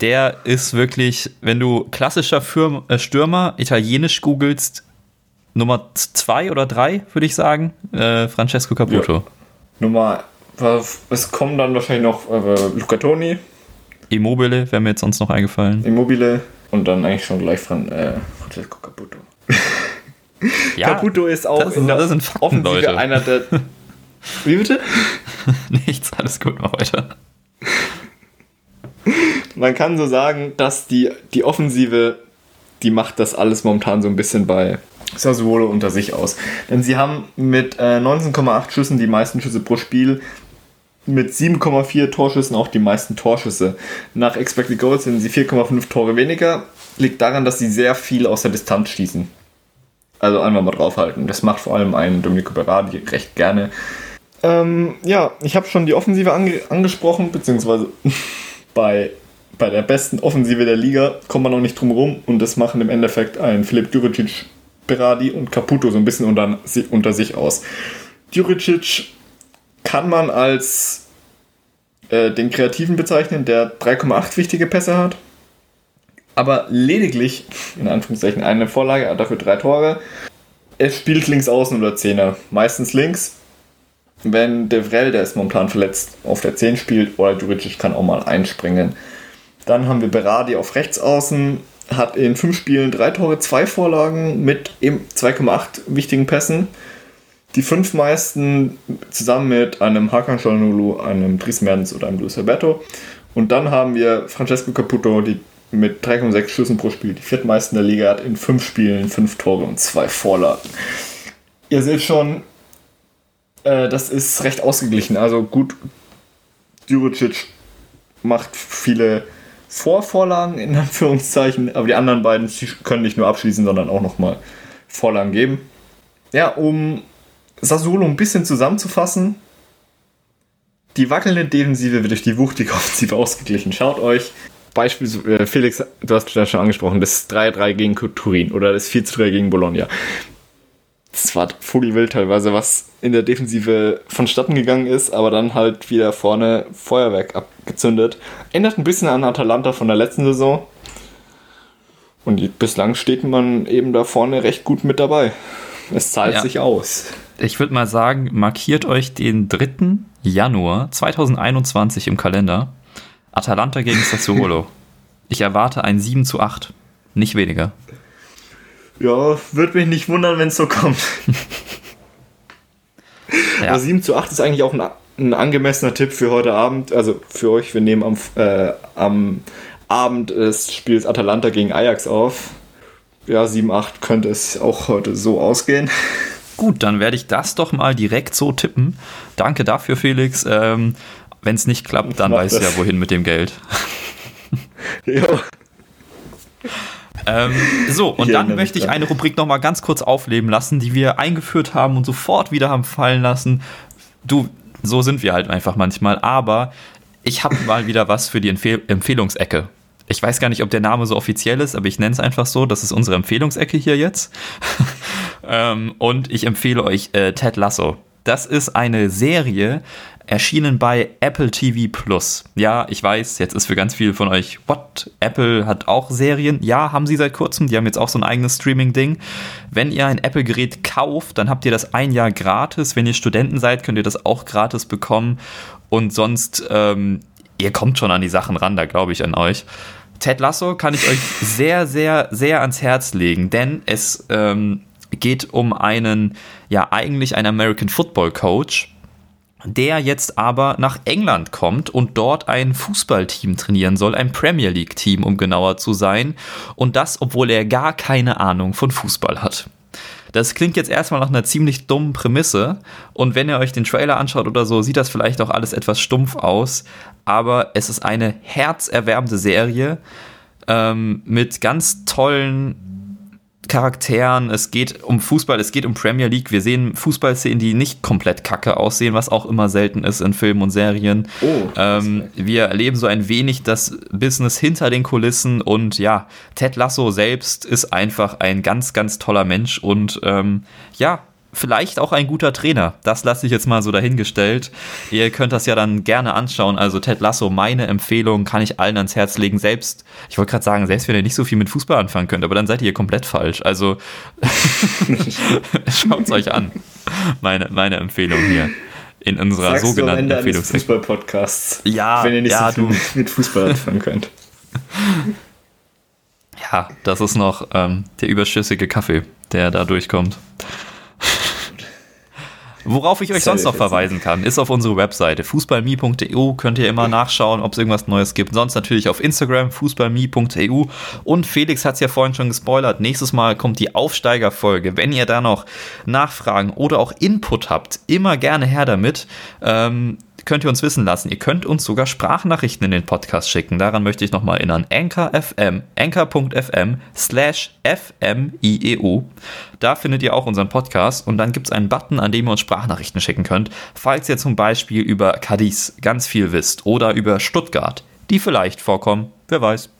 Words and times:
der 0.00 0.38
ist 0.44 0.74
wirklich, 0.74 1.30
wenn 1.40 1.58
du 1.58 1.84
klassischer 1.90 2.40
Firm, 2.40 2.84
äh, 2.88 2.98
Stürmer 2.98 3.54
italienisch 3.56 4.20
googelst, 4.20 4.84
Nummer 5.54 5.90
zwei 5.94 6.50
oder 6.50 6.66
drei, 6.66 7.02
würde 7.12 7.26
ich 7.26 7.34
sagen, 7.34 7.72
äh, 7.92 8.28
Francesco 8.28 8.74
Caputo. 8.74 9.14
Ja. 9.14 9.22
Nummer, 9.80 10.24
es 11.10 11.30
kommen 11.30 11.58
dann 11.58 11.74
wahrscheinlich 11.74 12.04
noch 12.04 12.30
äh, 12.30 12.78
Luca 12.78 12.96
Toni. 12.96 13.38
Immobile 14.08 14.70
wäre 14.70 14.80
mir 14.80 14.90
jetzt 14.90 15.00
sonst 15.00 15.20
noch 15.20 15.30
eingefallen. 15.30 15.84
Immobile 15.84 16.40
und 16.70 16.86
dann 16.86 17.04
eigentlich 17.04 17.24
schon 17.24 17.38
gleich 17.38 17.60
Fran, 17.60 17.88
äh, 17.88 18.14
Francesco 18.40 18.78
Caputo. 18.80 19.18
ja, 20.76 20.88
Caputo 20.94 21.26
ist 21.26 21.46
auch 21.46 21.64
das, 21.64 21.76
in 21.76 21.86
der 21.86 21.98
Fakten, 21.98 22.38
Offensive 22.40 22.74
Leute. 22.74 22.96
einer 22.96 23.20
der. 23.20 23.42
Wie 24.44 24.56
bitte? 24.56 24.80
Nichts, 25.86 26.12
alles 26.12 26.40
gut, 26.40 26.56
mach 26.60 26.72
weiter. 26.72 27.16
Man 29.54 29.74
kann 29.74 29.98
so 29.98 30.06
sagen, 30.06 30.52
dass 30.56 30.86
die, 30.86 31.10
die 31.34 31.44
Offensive, 31.44 32.18
die 32.82 32.90
macht 32.90 33.18
das 33.18 33.34
alles 33.34 33.64
momentan 33.64 34.02
so 34.02 34.08
ein 34.08 34.16
bisschen 34.16 34.46
bei 34.46 34.78
Sassuolo 35.16 35.66
unter 35.66 35.90
sich 35.90 36.12
aus. 36.12 36.36
Denn 36.70 36.82
sie 36.82 36.96
haben 36.96 37.24
mit 37.36 37.78
äh, 37.78 37.98
19,8 37.98 38.70
Schüssen 38.70 38.98
die 38.98 39.06
meisten 39.06 39.40
Schüsse 39.40 39.60
pro 39.60 39.76
Spiel, 39.76 40.20
mit 41.06 41.30
7,4 41.30 42.10
Torschüssen 42.10 42.54
auch 42.54 42.68
die 42.68 42.78
meisten 42.78 43.16
Torschüsse. 43.16 43.76
Nach 44.14 44.36
Expected 44.36 44.78
Goals 44.78 45.04
sind 45.04 45.20
sie 45.20 45.30
4,5 45.30 45.88
Tore 45.88 46.16
weniger. 46.16 46.64
Liegt 46.98 47.20
daran, 47.22 47.44
dass 47.44 47.58
sie 47.58 47.68
sehr 47.68 47.94
viel 47.94 48.26
aus 48.26 48.42
der 48.42 48.50
Distanz 48.50 48.90
schießen. 48.90 49.28
Also 50.20 50.40
einmal 50.40 50.62
mal 50.62 50.72
draufhalten. 50.72 51.26
Das 51.26 51.42
macht 51.42 51.60
vor 51.60 51.76
allem 51.76 51.94
ein 51.94 52.22
Domenico 52.22 52.52
Berardi 52.52 52.98
recht 52.98 53.34
gerne. 53.36 53.70
Ähm, 54.42 54.94
ja, 55.02 55.32
ich 55.42 55.56
habe 55.56 55.66
schon 55.66 55.86
die 55.86 55.94
Offensive 55.94 56.32
ange 56.32 56.60
angesprochen, 56.68 57.32
beziehungsweise 57.32 57.88
bei, 58.74 59.10
bei 59.56 59.70
der 59.70 59.82
besten 59.82 60.20
Offensive 60.20 60.64
der 60.64 60.76
Liga 60.76 61.16
kommt 61.28 61.44
man 61.44 61.54
auch 61.54 61.60
nicht 61.60 61.80
drum 61.80 61.90
rum 61.90 62.22
und 62.26 62.38
das 62.38 62.56
machen 62.56 62.80
im 62.80 62.90
Endeffekt 62.90 63.38
ein 63.38 63.64
Filip 63.64 63.90
Djuricic, 63.90 64.46
Berardi 64.86 65.30
und 65.30 65.50
Caputo 65.50 65.90
so 65.90 65.98
ein 65.98 66.04
bisschen 66.04 66.26
unter, 66.26 66.58
unter 66.90 67.12
sich 67.12 67.34
aus. 67.34 67.62
Djuricic 68.34 69.06
kann 69.82 70.08
man 70.08 70.30
als 70.30 71.06
äh, 72.10 72.30
den 72.30 72.50
Kreativen 72.50 72.96
bezeichnen, 72.96 73.44
der 73.44 73.78
3,8 73.78 74.36
wichtige 74.36 74.66
Pässe 74.66 74.96
hat, 74.96 75.16
aber 76.34 76.66
lediglich, 76.70 77.46
in 77.80 77.88
Anführungszeichen, 77.88 78.44
eine 78.44 78.68
Vorlage, 78.68 79.12
dafür 79.16 79.36
drei 79.36 79.56
Tore. 79.56 80.00
Er 80.78 80.90
spielt 80.90 81.26
links 81.26 81.48
außen 81.48 81.76
oder 81.76 81.96
Zehner, 81.96 82.36
meistens 82.52 82.92
links. 82.92 83.37
Wenn 84.24 84.68
Devrel, 84.68 85.12
der 85.12 85.22
ist 85.22 85.36
momentan 85.36 85.68
verletzt, 85.68 86.16
auf 86.24 86.40
der 86.40 86.56
10 86.56 86.76
spielt, 86.76 87.18
oder 87.18 87.38
Juricic 87.38 87.78
kann 87.78 87.94
auch 87.94 88.02
mal 88.02 88.22
einspringen. 88.24 88.96
Dann 89.64 89.86
haben 89.86 90.00
wir 90.00 90.08
Berardi 90.08 90.56
auf 90.56 90.74
rechts 90.74 90.98
außen, 90.98 91.60
hat 91.94 92.16
in 92.16 92.36
fünf 92.36 92.56
Spielen 92.56 92.90
drei 92.90 93.10
Tore, 93.10 93.38
zwei 93.38 93.66
Vorlagen 93.66 94.44
mit 94.44 94.70
2,8 94.80 95.82
wichtigen 95.86 96.26
Pässen. 96.26 96.68
Die 97.54 97.62
fünf 97.62 97.94
meisten 97.94 98.78
zusammen 99.10 99.48
mit 99.48 99.80
einem 99.80 100.12
Hakan 100.12 100.38
Çalhanoğlu, 100.38 101.00
einem 101.00 101.38
Dries 101.38 101.60
Mertens 101.62 101.94
oder 101.94 102.08
einem 102.08 102.18
Luis 102.18 102.36
Alberto. 102.36 102.84
Und 103.34 103.52
dann 103.52 103.70
haben 103.70 103.94
wir 103.94 104.28
Francesco 104.28 104.72
Caputo 104.72 105.20
die 105.20 105.40
mit 105.70 106.04
3,6 106.04 106.48
Schüssen 106.48 106.76
pro 106.76 106.90
Spiel, 106.90 107.14
die 107.14 107.22
viertmeisten 107.22 107.76
der 107.76 107.84
Liga, 107.84 108.10
hat 108.10 108.20
in 108.20 108.36
fünf 108.36 108.64
Spielen 108.64 109.08
fünf 109.08 109.36
Tore 109.36 109.64
und 109.64 109.78
zwei 109.78 110.08
Vorlagen. 110.08 110.68
Ihr 111.68 111.82
seht 111.82 112.02
schon, 112.02 112.42
äh, 113.64 113.88
das 113.88 114.10
ist 114.10 114.42
recht 114.44 114.62
ausgeglichen. 114.62 115.16
Also 115.16 115.42
gut, 115.42 115.76
Djuricic 116.88 117.46
macht 118.22 118.56
viele 118.56 119.24
Vorvorlagen 119.68 120.58
in 120.58 120.76
Anführungszeichen, 120.76 121.74
aber 121.74 121.86
die 121.86 121.94
anderen 121.94 122.22
beiden 122.22 122.50
können 122.84 123.02
nicht 123.02 123.16
nur 123.16 123.26
abschließen, 123.26 123.64
sondern 123.64 123.88
auch 123.90 124.00
nochmal 124.00 124.38
Vorlagen 124.86 125.32
geben. 125.32 125.60
Ja, 126.32 126.48
um 126.48 127.02
Sassuolo 127.60 128.04
ein 128.06 128.16
bisschen 128.16 128.44
zusammenzufassen, 128.44 129.36
die 130.96 131.10
wackelnde 131.10 131.44
Defensive 131.44 132.02
wird 132.02 132.10
durch 132.10 132.22
die 132.22 132.36
wuchtige 132.36 132.72
Offensive 132.74 133.14
ausgeglichen. 133.14 133.72
Schaut 133.72 133.98
euch 133.98 134.32
beispielsweise, 134.74 135.38
äh, 135.38 135.46
Felix, 135.46 135.82
du 136.00 136.14
hast 136.14 136.34
das 136.34 136.50
schon 136.50 136.60
angesprochen, 136.60 137.00
das 137.00 137.28
3-3 137.30 137.74
gegen 137.74 137.94
Turin 137.94 138.52
oder 138.52 138.72
das 138.72 138.90
4-3 138.90 139.30
gegen 139.30 139.50
Bologna. 139.50 139.88
Das 141.22 141.34
war 141.34 141.48
vogelwild 141.60 142.12
teilweise, 142.12 142.52
was 142.52 142.90
in 143.00 143.12
der 143.12 143.22
Defensive 143.22 144.00
vonstatten 144.08 144.54
gegangen 144.54 144.86
ist, 144.86 145.12
aber 145.12 145.30
dann 145.30 145.54
halt 145.54 145.90
wieder 145.90 146.12
vorne 146.12 146.66
Feuerwerk 146.72 147.34
abgezündet. 147.34 148.18
Ändert 148.52 148.78
ein 148.78 148.84
bisschen 148.84 149.08
an 149.08 149.24
Atalanta 149.24 149.72
von 149.72 149.88
der 149.88 149.96
letzten 149.96 150.24
Saison. 150.24 150.66
Und 152.24 152.58
bislang 152.58 152.94
steht 152.94 153.24
man 153.24 153.66
eben 153.66 153.92
da 153.92 154.04
vorne 154.04 154.44
recht 154.44 154.64
gut 154.64 154.84
mit 154.84 155.00
dabei. 155.00 155.32
Es 155.92 156.12
zahlt 156.12 156.34
ja. 156.34 156.40
sich 156.42 156.58
aus. 156.58 157.06
Ich 157.38 157.58
würde 157.58 157.72
mal 157.72 157.86
sagen, 157.86 158.28
markiert 158.32 158.84
euch 158.84 159.14
den 159.14 159.48
3. 159.48 159.98
Januar 160.22 160.90
2021 160.90 162.06
im 162.06 162.16
Kalender. 162.16 162.68
Atalanta 163.32 163.82
gegen 163.82 164.00
Sassuolo. 164.02 164.66
Ich 165.28 165.40
erwarte 165.40 165.84
ein 165.84 166.00
7 166.00 166.24
zu 166.24 166.40
8. 166.40 166.72
Nicht 167.14 167.34
weniger. 167.34 167.72
Ja, 169.00 169.38
würde 169.52 169.78
mich 169.78 169.86
nicht 169.86 170.08
wundern, 170.08 170.38
wenn 170.38 170.48
es 170.48 170.56
so 170.56 170.66
kommt. 170.66 170.98
ja. 173.62 173.68
Aber 173.68 173.78
7 173.78 174.02
zu 174.02 174.16
8 174.16 174.32
ist 174.32 174.40
eigentlich 174.40 174.62
auch 174.62 174.72
ein, 174.72 174.82
ein, 175.18 175.34
angemessener 175.34 175.94
Tipp 175.94 176.12
für 176.12 176.30
heute 176.30 176.52
Abend. 176.52 176.92
Also 176.92 177.20
für 177.28 177.50
euch, 177.50 177.74
wir 177.74 177.80
nehmen 177.80 178.02
am, 178.02 178.16
äh, 178.34 178.72
am 178.96 179.42
Abend 179.86 180.30
des 180.30 180.74
Spiels 180.74 181.06
Atalanta 181.06 181.50
gegen 181.50 181.72
Ajax 181.72 182.06
auf. 182.06 182.50
Ja, 183.26 183.44
7-8 183.44 184.00
könnte 184.00 184.28
es 184.30 184.60
auch 184.60 184.88
heute 184.88 185.14
so 185.14 185.40
ausgehen. 185.40 185.90
Gut, 186.56 186.82
dann 186.82 186.98
werde 186.98 187.14
ich 187.14 187.26
das 187.26 187.54
doch 187.54 187.72
mal 187.72 187.94
direkt 187.94 188.34
so 188.34 188.52
tippen. 188.52 188.98
Danke 189.36 189.64
dafür, 189.64 189.96
Felix. 189.96 190.44
Ähm, 190.48 190.96
wenn 191.42 191.54
es 191.54 191.66
nicht 191.66 191.86
klappt, 191.88 192.18
dann 192.18 192.32
weißt 192.32 192.58
du 192.58 192.62
ja, 192.62 192.76
wohin 192.76 192.98
mit 192.98 193.10
dem 193.10 193.22
Geld. 193.22 193.52
ja. 195.06 195.40
Ähm, 197.28 197.52
so, 197.90 198.08
und 198.08 198.32
dann 198.32 198.54
möchte 198.54 198.78
ich 198.78 198.88
eine 198.88 199.06
Rubrik 199.06 199.36
nochmal 199.36 199.60
ganz 199.60 199.82
kurz 199.82 200.00
aufleben 200.00 200.48
lassen, 200.48 200.80
die 200.80 200.94
wir 200.94 201.18
eingeführt 201.18 201.74
haben 201.74 201.96
und 201.96 202.06
sofort 202.06 202.52
wieder 202.52 202.70
haben 202.70 202.84
fallen 202.84 203.20
lassen. 203.20 203.62
Du, 204.24 204.48
so 204.82 205.02
sind 205.02 205.22
wir 205.22 205.34
halt 205.34 205.50
einfach 205.50 205.76
manchmal, 205.76 206.18
aber 206.20 206.72
ich 207.22 207.44
habe 207.44 207.56
mal 207.66 207.86
wieder 207.86 208.08
was 208.08 208.28
für 208.28 208.40
die 208.40 208.48
Empfehl 208.48 208.82
Empfehlungsecke. 208.86 209.68
Ich 210.10 210.22
weiß 210.22 210.40
gar 210.40 210.48
nicht, 210.48 210.62
ob 210.62 210.70
der 210.70 210.80
Name 210.80 211.04
so 211.04 211.16
offiziell 211.16 211.60
ist, 211.60 211.76
aber 211.76 211.86
ich 211.86 211.98
nenne 211.98 212.12
es 212.12 212.20
einfach 212.20 212.46
so. 212.46 212.64
Das 212.64 212.82
ist 212.82 212.92
unsere 212.92 213.16
Empfehlungsecke 213.16 213.76
hier 213.76 213.98
jetzt. 213.98 214.32
ähm, 215.46 215.94
und 215.98 216.32
ich 216.32 216.46
empfehle 216.46 216.82
euch 216.82 217.10
äh, 217.12 217.32
Ted 217.32 217.56
Lasso. 217.56 217.98
Das 218.28 218.44
ist 218.44 218.76
eine 218.76 219.08
Serie, 219.08 219.80
erschienen 220.26 220.78
bei 220.78 221.08
Apple 221.20 221.50
TV 221.50 221.90
Plus. 221.90 222.44
Ja, 222.56 222.84
ich 222.90 223.02
weiß, 223.02 223.38
jetzt 223.38 223.54
ist 223.54 223.64
für 223.64 223.74
ganz 223.74 223.94
viele 223.94 224.12
von 224.12 224.28
euch, 224.28 224.58
what? 224.66 225.10
Apple 225.20 225.64
hat 225.64 225.88
auch 225.88 226.10
Serien? 226.10 226.58
Ja, 226.60 226.92
haben 226.92 227.06
sie 227.06 227.16
seit 227.16 227.32
kurzem. 227.32 227.68
Die 227.68 227.76
haben 227.78 227.86
jetzt 227.86 227.96
auch 227.96 228.10
so 228.10 228.18
ein 228.18 228.24
eigenes 228.24 228.56
Streaming-Ding. 228.56 229.16
Wenn 229.70 229.90
ihr 229.90 230.06
ein 230.06 230.18
Apple-Gerät 230.18 230.84
kauft, 230.84 231.38
dann 231.38 231.48
habt 231.48 231.64
ihr 231.64 231.70
das 231.70 231.94
ein 231.94 232.12
Jahr 232.12 232.30
gratis. 232.30 232.96
Wenn 232.96 233.06
ihr 233.06 233.14
Studenten 233.14 233.58
seid, 233.58 233.82
könnt 233.82 233.96
ihr 233.96 234.04
das 234.04 234.26
auch 234.26 234.44
gratis 234.44 234.84
bekommen. 234.84 235.38
Und 235.88 236.12
sonst, 236.12 236.68
ähm, 236.68 237.20
ihr 237.56 237.72
kommt 237.72 237.98
schon 237.98 238.10
an 238.10 238.20
die 238.20 238.28
Sachen 238.28 238.58
ran, 238.58 238.76
da 238.76 238.84
glaube 238.84 239.12
ich 239.12 239.24
an 239.24 239.34
euch. 239.34 239.64
Ted 240.18 240.38
Lasso 240.40 240.74
kann 240.74 240.92
ich 240.92 241.08
euch 241.08 241.20
sehr, 241.40 241.86
sehr, 241.86 242.28
sehr 242.30 242.60
ans 242.60 242.82
Herz 242.82 243.14
legen, 243.14 243.48
denn 243.48 243.80
es 243.86 244.26
ähm, 244.28 244.82
geht 245.10 245.52
um 245.52 245.72
einen, 245.72 246.36
ja, 246.68 246.88
eigentlich 246.90 247.36
einen 247.36 247.46
American 247.46 247.88
Football 247.88 248.30
Coach, 248.32 248.94
der 249.64 249.98
jetzt 249.98 250.38
aber 250.38 250.76
nach 250.78 251.00
England 251.04 251.50
kommt 251.50 251.90
und 251.90 252.16
dort 252.16 252.48
ein 252.48 252.74
Fußballteam 252.74 253.56
trainieren 253.56 253.96
soll, 253.96 254.14
ein 254.14 254.32
Premier 254.32 254.70
League 254.70 254.94
Team, 254.94 255.24
um 255.24 255.36
genauer 255.36 255.76
zu 255.76 255.92
sein. 255.92 256.34
Und 256.76 256.96
das, 256.96 257.20
obwohl 257.20 257.50
er 257.50 257.64
gar 257.64 257.92
keine 257.92 258.40
Ahnung 258.40 258.74
von 258.74 258.90
Fußball 258.90 259.42
hat. 259.42 259.68
Das 260.32 260.54
klingt 260.54 260.76
jetzt 260.76 260.90
erstmal 260.90 261.20
nach 261.20 261.28
einer 261.28 261.44
ziemlich 261.44 261.86
dummen 261.86 262.12
Prämisse. 262.12 262.78
Und 263.14 263.34
wenn 263.34 263.48
ihr 263.48 263.58
euch 263.58 263.72
den 263.72 263.84
Trailer 263.84 264.18
anschaut 264.18 264.46
oder 264.46 264.66
so, 264.66 264.82
sieht 264.82 264.96
das 264.96 265.08
vielleicht 265.08 265.40
auch 265.40 265.50
alles 265.50 265.72
etwas 265.72 265.98
stumpf 266.00 266.36
aus. 266.36 266.84
Aber 267.24 267.72
es 267.74 267.88
ist 267.88 268.04
eine 268.04 268.34
herzerwärmende 268.42 269.38
Serie 269.38 269.98
ähm, 270.66 271.22
mit 271.24 271.60
ganz 271.60 272.04
tollen 272.04 272.76
Charakteren, 273.68 274.50
es 274.50 274.70
geht 274.70 275.04
um 275.04 275.20
Fußball, 275.20 275.60
es 275.60 275.72
geht 275.72 275.86
um 275.86 275.94
Premier 275.94 276.28
League. 276.28 276.50
Wir 276.50 276.60
sehen 276.60 276.96
Fußballszenen, 276.96 277.58
die 277.58 277.74
nicht 277.74 278.02
komplett 278.02 278.42
kacke 278.42 278.76
aussehen, 278.78 279.14
was 279.14 279.28
auch 279.28 279.46
immer 279.46 279.68
selten 279.68 280.04
ist 280.04 280.20
in 280.20 280.32
Filmen 280.32 280.62
und 280.62 280.70
Serien. 280.70 281.28
Oh, 281.42 281.68
ähm, 281.76 282.24
wir 282.34 282.64
erleben 282.64 282.96
so 282.96 283.06
ein 283.06 283.28
wenig 283.28 283.62
das 283.62 283.96
Business 284.10 284.58
hinter 284.58 284.90
den 284.90 285.02
Kulissen 285.02 285.60
und 285.60 285.98
ja, 285.98 286.26
Ted 286.54 286.76
Lasso 286.76 287.10
selbst 287.10 287.64
ist 287.64 287.92
einfach 287.92 288.40
ein 288.40 288.62
ganz, 288.62 288.92
ganz 288.92 289.18
toller 289.18 289.44
Mensch 289.44 289.78
und 289.78 290.20
ähm, 290.24 290.64
ja, 290.98 291.27
vielleicht 291.58 291.98
auch 291.98 292.12
ein 292.12 292.26
guter 292.26 292.52
Trainer. 292.52 292.94
Das 293.02 293.24
lasse 293.24 293.46
ich 293.46 293.52
jetzt 293.52 293.66
mal 293.66 293.82
so 293.82 293.90
dahingestellt. 293.90 294.70
Ihr 295.10 295.30
könnt 295.30 295.52
das 295.52 295.66
ja 295.66 295.74
dann 295.74 296.04
gerne 296.04 296.34
anschauen. 296.34 296.78
Also 296.78 297.00
Ted 297.00 297.20
Lasso, 297.20 297.50
meine 297.50 297.86
Empfehlung 297.86 298.44
kann 298.44 298.62
ich 298.62 298.80
allen 298.80 298.96
ans 298.96 299.16
Herz 299.16 299.38
legen. 299.38 299.58
Selbst, 299.58 300.04
ich 300.30 300.38
wollte 300.38 300.50
gerade 300.50 300.64
sagen, 300.64 300.86
selbst 300.86 301.08
wenn 301.08 301.16
ihr 301.16 301.22
nicht 301.22 301.34
so 301.34 301.44
viel 301.44 301.58
mit 301.58 301.68
Fußball 301.68 301.98
anfangen 301.98 302.28
könnt, 302.28 302.44
aber 302.44 302.54
dann 302.54 302.66
seid 302.66 302.82
ihr 302.82 302.94
komplett 302.94 303.26
falsch. 303.26 303.62
Also 303.62 303.98
schaut 305.88 306.22
es 306.22 306.30
euch 306.30 306.52
an. 306.52 306.70
Meine, 307.40 307.68
meine 307.70 307.96
Empfehlung 307.96 308.38
hier. 308.46 308.70
In 309.20 309.38
unserer 309.38 309.72
Sagst 309.72 309.86
sogenannten 309.86 310.30
Empfehlungs 310.30 310.70
Fußball-Podcasts. 310.70 311.82
Ja, 311.84 312.22
wenn 312.22 312.34
ihr 312.34 312.42
nicht 312.42 312.52
ja, 312.52 312.70
so 312.70 312.86
viel 312.86 312.96
du. 313.12 313.18
mit 313.18 313.30
Fußball 313.30 313.70
anfangen 313.70 313.98
könnt. 313.98 314.30
Ja, 316.72 316.88
das 317.04 317.20
ist 317.20 317.36
noch 317.36 317.68
ähm, 317.72 318.04
der 318.20 318.28
überschüssige 318.28 318.88
Kaffee, 318.88 319.22
der 319.52 319.70
da 319.70 319.84
durchkommt. 319.84 320.36
Worauf 322.90 323.20
ich 323.20 323.30
euch 323.34 323.44
sonst 323.44 323.64
noch 323.64 323.74
verweisen 323.74 324.18
kann, 324.18 324.42
ist 324.44 324.58
auf 324.58 324.70
unsere 324.70 324.96
Webseite 324.96 325.44
fußballmi.eu. 325.44 326.54
Könnt 326.54 326.78
ihr 326.78 326.88
immer 326.88 327.06
nachschauen, 327.06 327.60
ob 327.60 327.72
es 327.72 327.78
irgendwas 327.78 328.08
Neues 328.08 328.32
gibt. 328.32 328.54
Sonst 328.54 328.74
natürlich 328.74 329.10
auf 329.10 329.22
Instagram 329.22 329.70
fußballmi.eu. 329.70 330.84
Und 331.22 331.46
Felix 331.46 331.84
hat 331.84 331.94
es 331.94 332.00
ja 332.00 332.08
vorhin 332.08 332.32
schon 332.32 332.48
gespoilert. 332.48 333.00
Nächstes 333.00 333.34
Mal 333.34 333.56
kommt 333.56 333.78
die 333.78 333.94
Aufsteigerfolge. 333.94 334.96
Wenn 334.96 335.12
ihr 335.12 335.26
da 335.26 335.42
noch 335.42 335.66
Nachfragen 336.06 336.70
oder 336.70 336.98
auch 336.98 337.12
Input 337.18 337.68
habt, 337.68 338.00
immer 338.06 338.38
gerne 338.38 338.64
her 338.64 338.86
damit. 338.86 339.26
Ähm, 339.60 340.16
könnt 340.48 340.64
ihr 340.64 340.70
uns 340.70 340.82
wissen 340.82 341.04
lassen. 341.04 341.28
Ihr 341.28 341.38
könnt 341.38 341.66
uns 341.66 341.84
sogar 341.84 342.06
Sprachnachrichten 342.06 342.86
in 342.86 342.90
den 342.90 343.02
Podcast 343.02 343.50
schicken. 343.50 343.78
Daran 343.78 344.02
möchte 344.02 344.24
ich 344.24 344.32
nochmal 344.32 344.56
erinnern. 344.56 344.86
Anchor.fm, 344.90 345.82
anchor.fm 345.94 346.96
slash 347.14 347.74
fmieu. 347.84 349.24
Da 349.78 349.94
findet 349.94 350.22
ihr 350.22 350.32
auch 350.32 350.46
unseren 350.46 350.70
Podcast 350.70 351.26
und 351.26 351.36
dann 351.36 351.52
gibt 351.52 351.66
es 351.66 351.72
einen 351.72 351.90
Button, 351.90 352.18
an 352.18 352.32
dem 352.32 352.48
ihr 352.48 352.52
uns 352.52 352.60
Sprachnachrichten 352.60 353.20
schicken 353.20 353.42
könnt. 353.42 353.68
Falls 353.94 354.26
ihr 354.30 354.38
zum 354.38 354.56
Beispiel 354.56 355.02
über 355.02 355.32
Cadiz 355.34 355.94
ganz 356.00 356.26
viel 356.26 356.50
wisst 356.50 356.86
oder 356.86 357.12
über 357.12 357.40
Stuttgart, 357.40 358.02
die 358.30 358.38
vielleicht 358.38 358.80
vorkommen, 358.80 359.30
wer 359.48 359.60
weiß. 359.60 359.90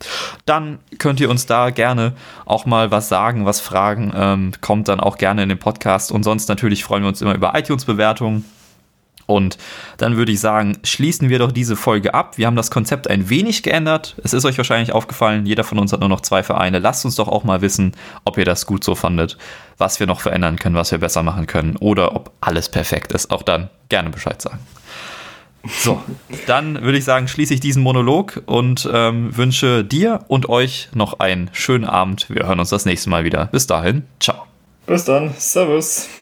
Dann 0.46 0.78
könnt 0.98 1.20
ihr 1.20 1.28
uns 1.28 1.44
da 1.44 1.68
gerne 1.68 2.14
auch 2.46 2.64
mal 2.64 2.90
was 2.90 3.10
sagen, 3.10 3.44
was 3.44 3.60
fragen. 3.60 4.14
Ähm, 4.16 4.52
kommt 4.62 4.88
dann 4.88 5.00
auch 5.00 5.18
gerne 5.18 5.42
in 5.42 5.50
den 5.50 5.58
Podcast. 5.58 6.10
Und 6.10 6.22
sonst 6.22 6.48
natürlich 6.48 6.84
freuen 6.84 7.02
wir 7.02 7.08
uns 7.08 7.20
immer 7.20 7.34
über 7.34 7.52
iTunes-Bewertungen 7.54 8.46
und 9.28 9.58
dann 9.98 10.16
würde 10.16 10.32
ich 10.32 10.40
sagen, 10.40 10.78
schließen 10.84 11.28
wir 11.28 11.38
doch 11.38 11.52
diese 11.52 11.76
Folge 11.76 12.14
ab. 12.14 12.38
Wir 12.38 12.46
haben 12.46 12.56
das 12.56 12.70
Konzept 12.70 13.10
ein 13.10 13.28
wenig 13.28 13.62
geändert. 13.62 14.16
Es 14.24 14.32
ist 14.32 14.46
euch 14.46 14.56
wahrscheinlich 14.56 14.92
aufgefallen, 14.92 15.44
jeder 15.44 15.64
von 15.64 15.78
uns 15.78 15.92
hat 15.92 16.00
nur 16.00 16.08
noch 16.08 16.22
zwei 16.22 16.42
Vereine. 16.42 16.78
Lasst 16.78 17.04
uns 17.04 17.14
doch 17.14 17.28
auch 17.28 17.44
mal 17.44 17.60
wissen, 17.60 17.92
ob 18.24 18.38
ihr 18.38 18.46
das 18.46 18.64
gut 18.64 18.82
so 18.82 18.94
fandet, 18.94 19.36
was 19.76 20.00
wir 20.00 20.06
noch 20.06 20.22
verändern 20.22 20.58
können, 20.58 20.76
was 20.76 20.90
wir 20.92 20.98
besser 20.98 21.22
machen 21.22 21.46
können 21.46 21.76
oder 21.76 22.16
ob 22.16 22.32
alles 22.40 22.70
perfekt 22.70 23.12
ist. 23.12 23.30
Auch 23.30 23.42
dann 23.42 23.68
gerne 23.90 24.08
Bescheid 24.08 24.40
sagen. 24.40 24.60
So, 25.78 26.02
dann 26.46 26.82
würde 26.82 26.96
ich 26.96 27.04
sagen, 27.04 27.28
schließe 27.28 27.52
ich 27.52 27.60
diesen 27.60 27.82
Monolog 27.82 28.42
und 28.46 28.88
ähm, 28.90 29.36
wünsche 29.36 29.84
dir 29.84 30.24
und 30.28 30.48
euch 30.48 30.88
noch 30.94 31.20
einen 31.20 31.50
schönen 31.52 31.84
Abend. 31.84 32.30
Wir 32.30 32.46
hören 32.46 32.60
uns 32.60 32.70
das 32.70 32.86
nächste 32.86 33.10
Mal 33.10 33.24
wieder. 33.24 33.46
Bis 33.46 33.66
dahin, 33.66 34.04
ciao. 34.20 34.46
Bis 34.86 35.04
dann, 35.04 35.34
Servus. 35.36 36.08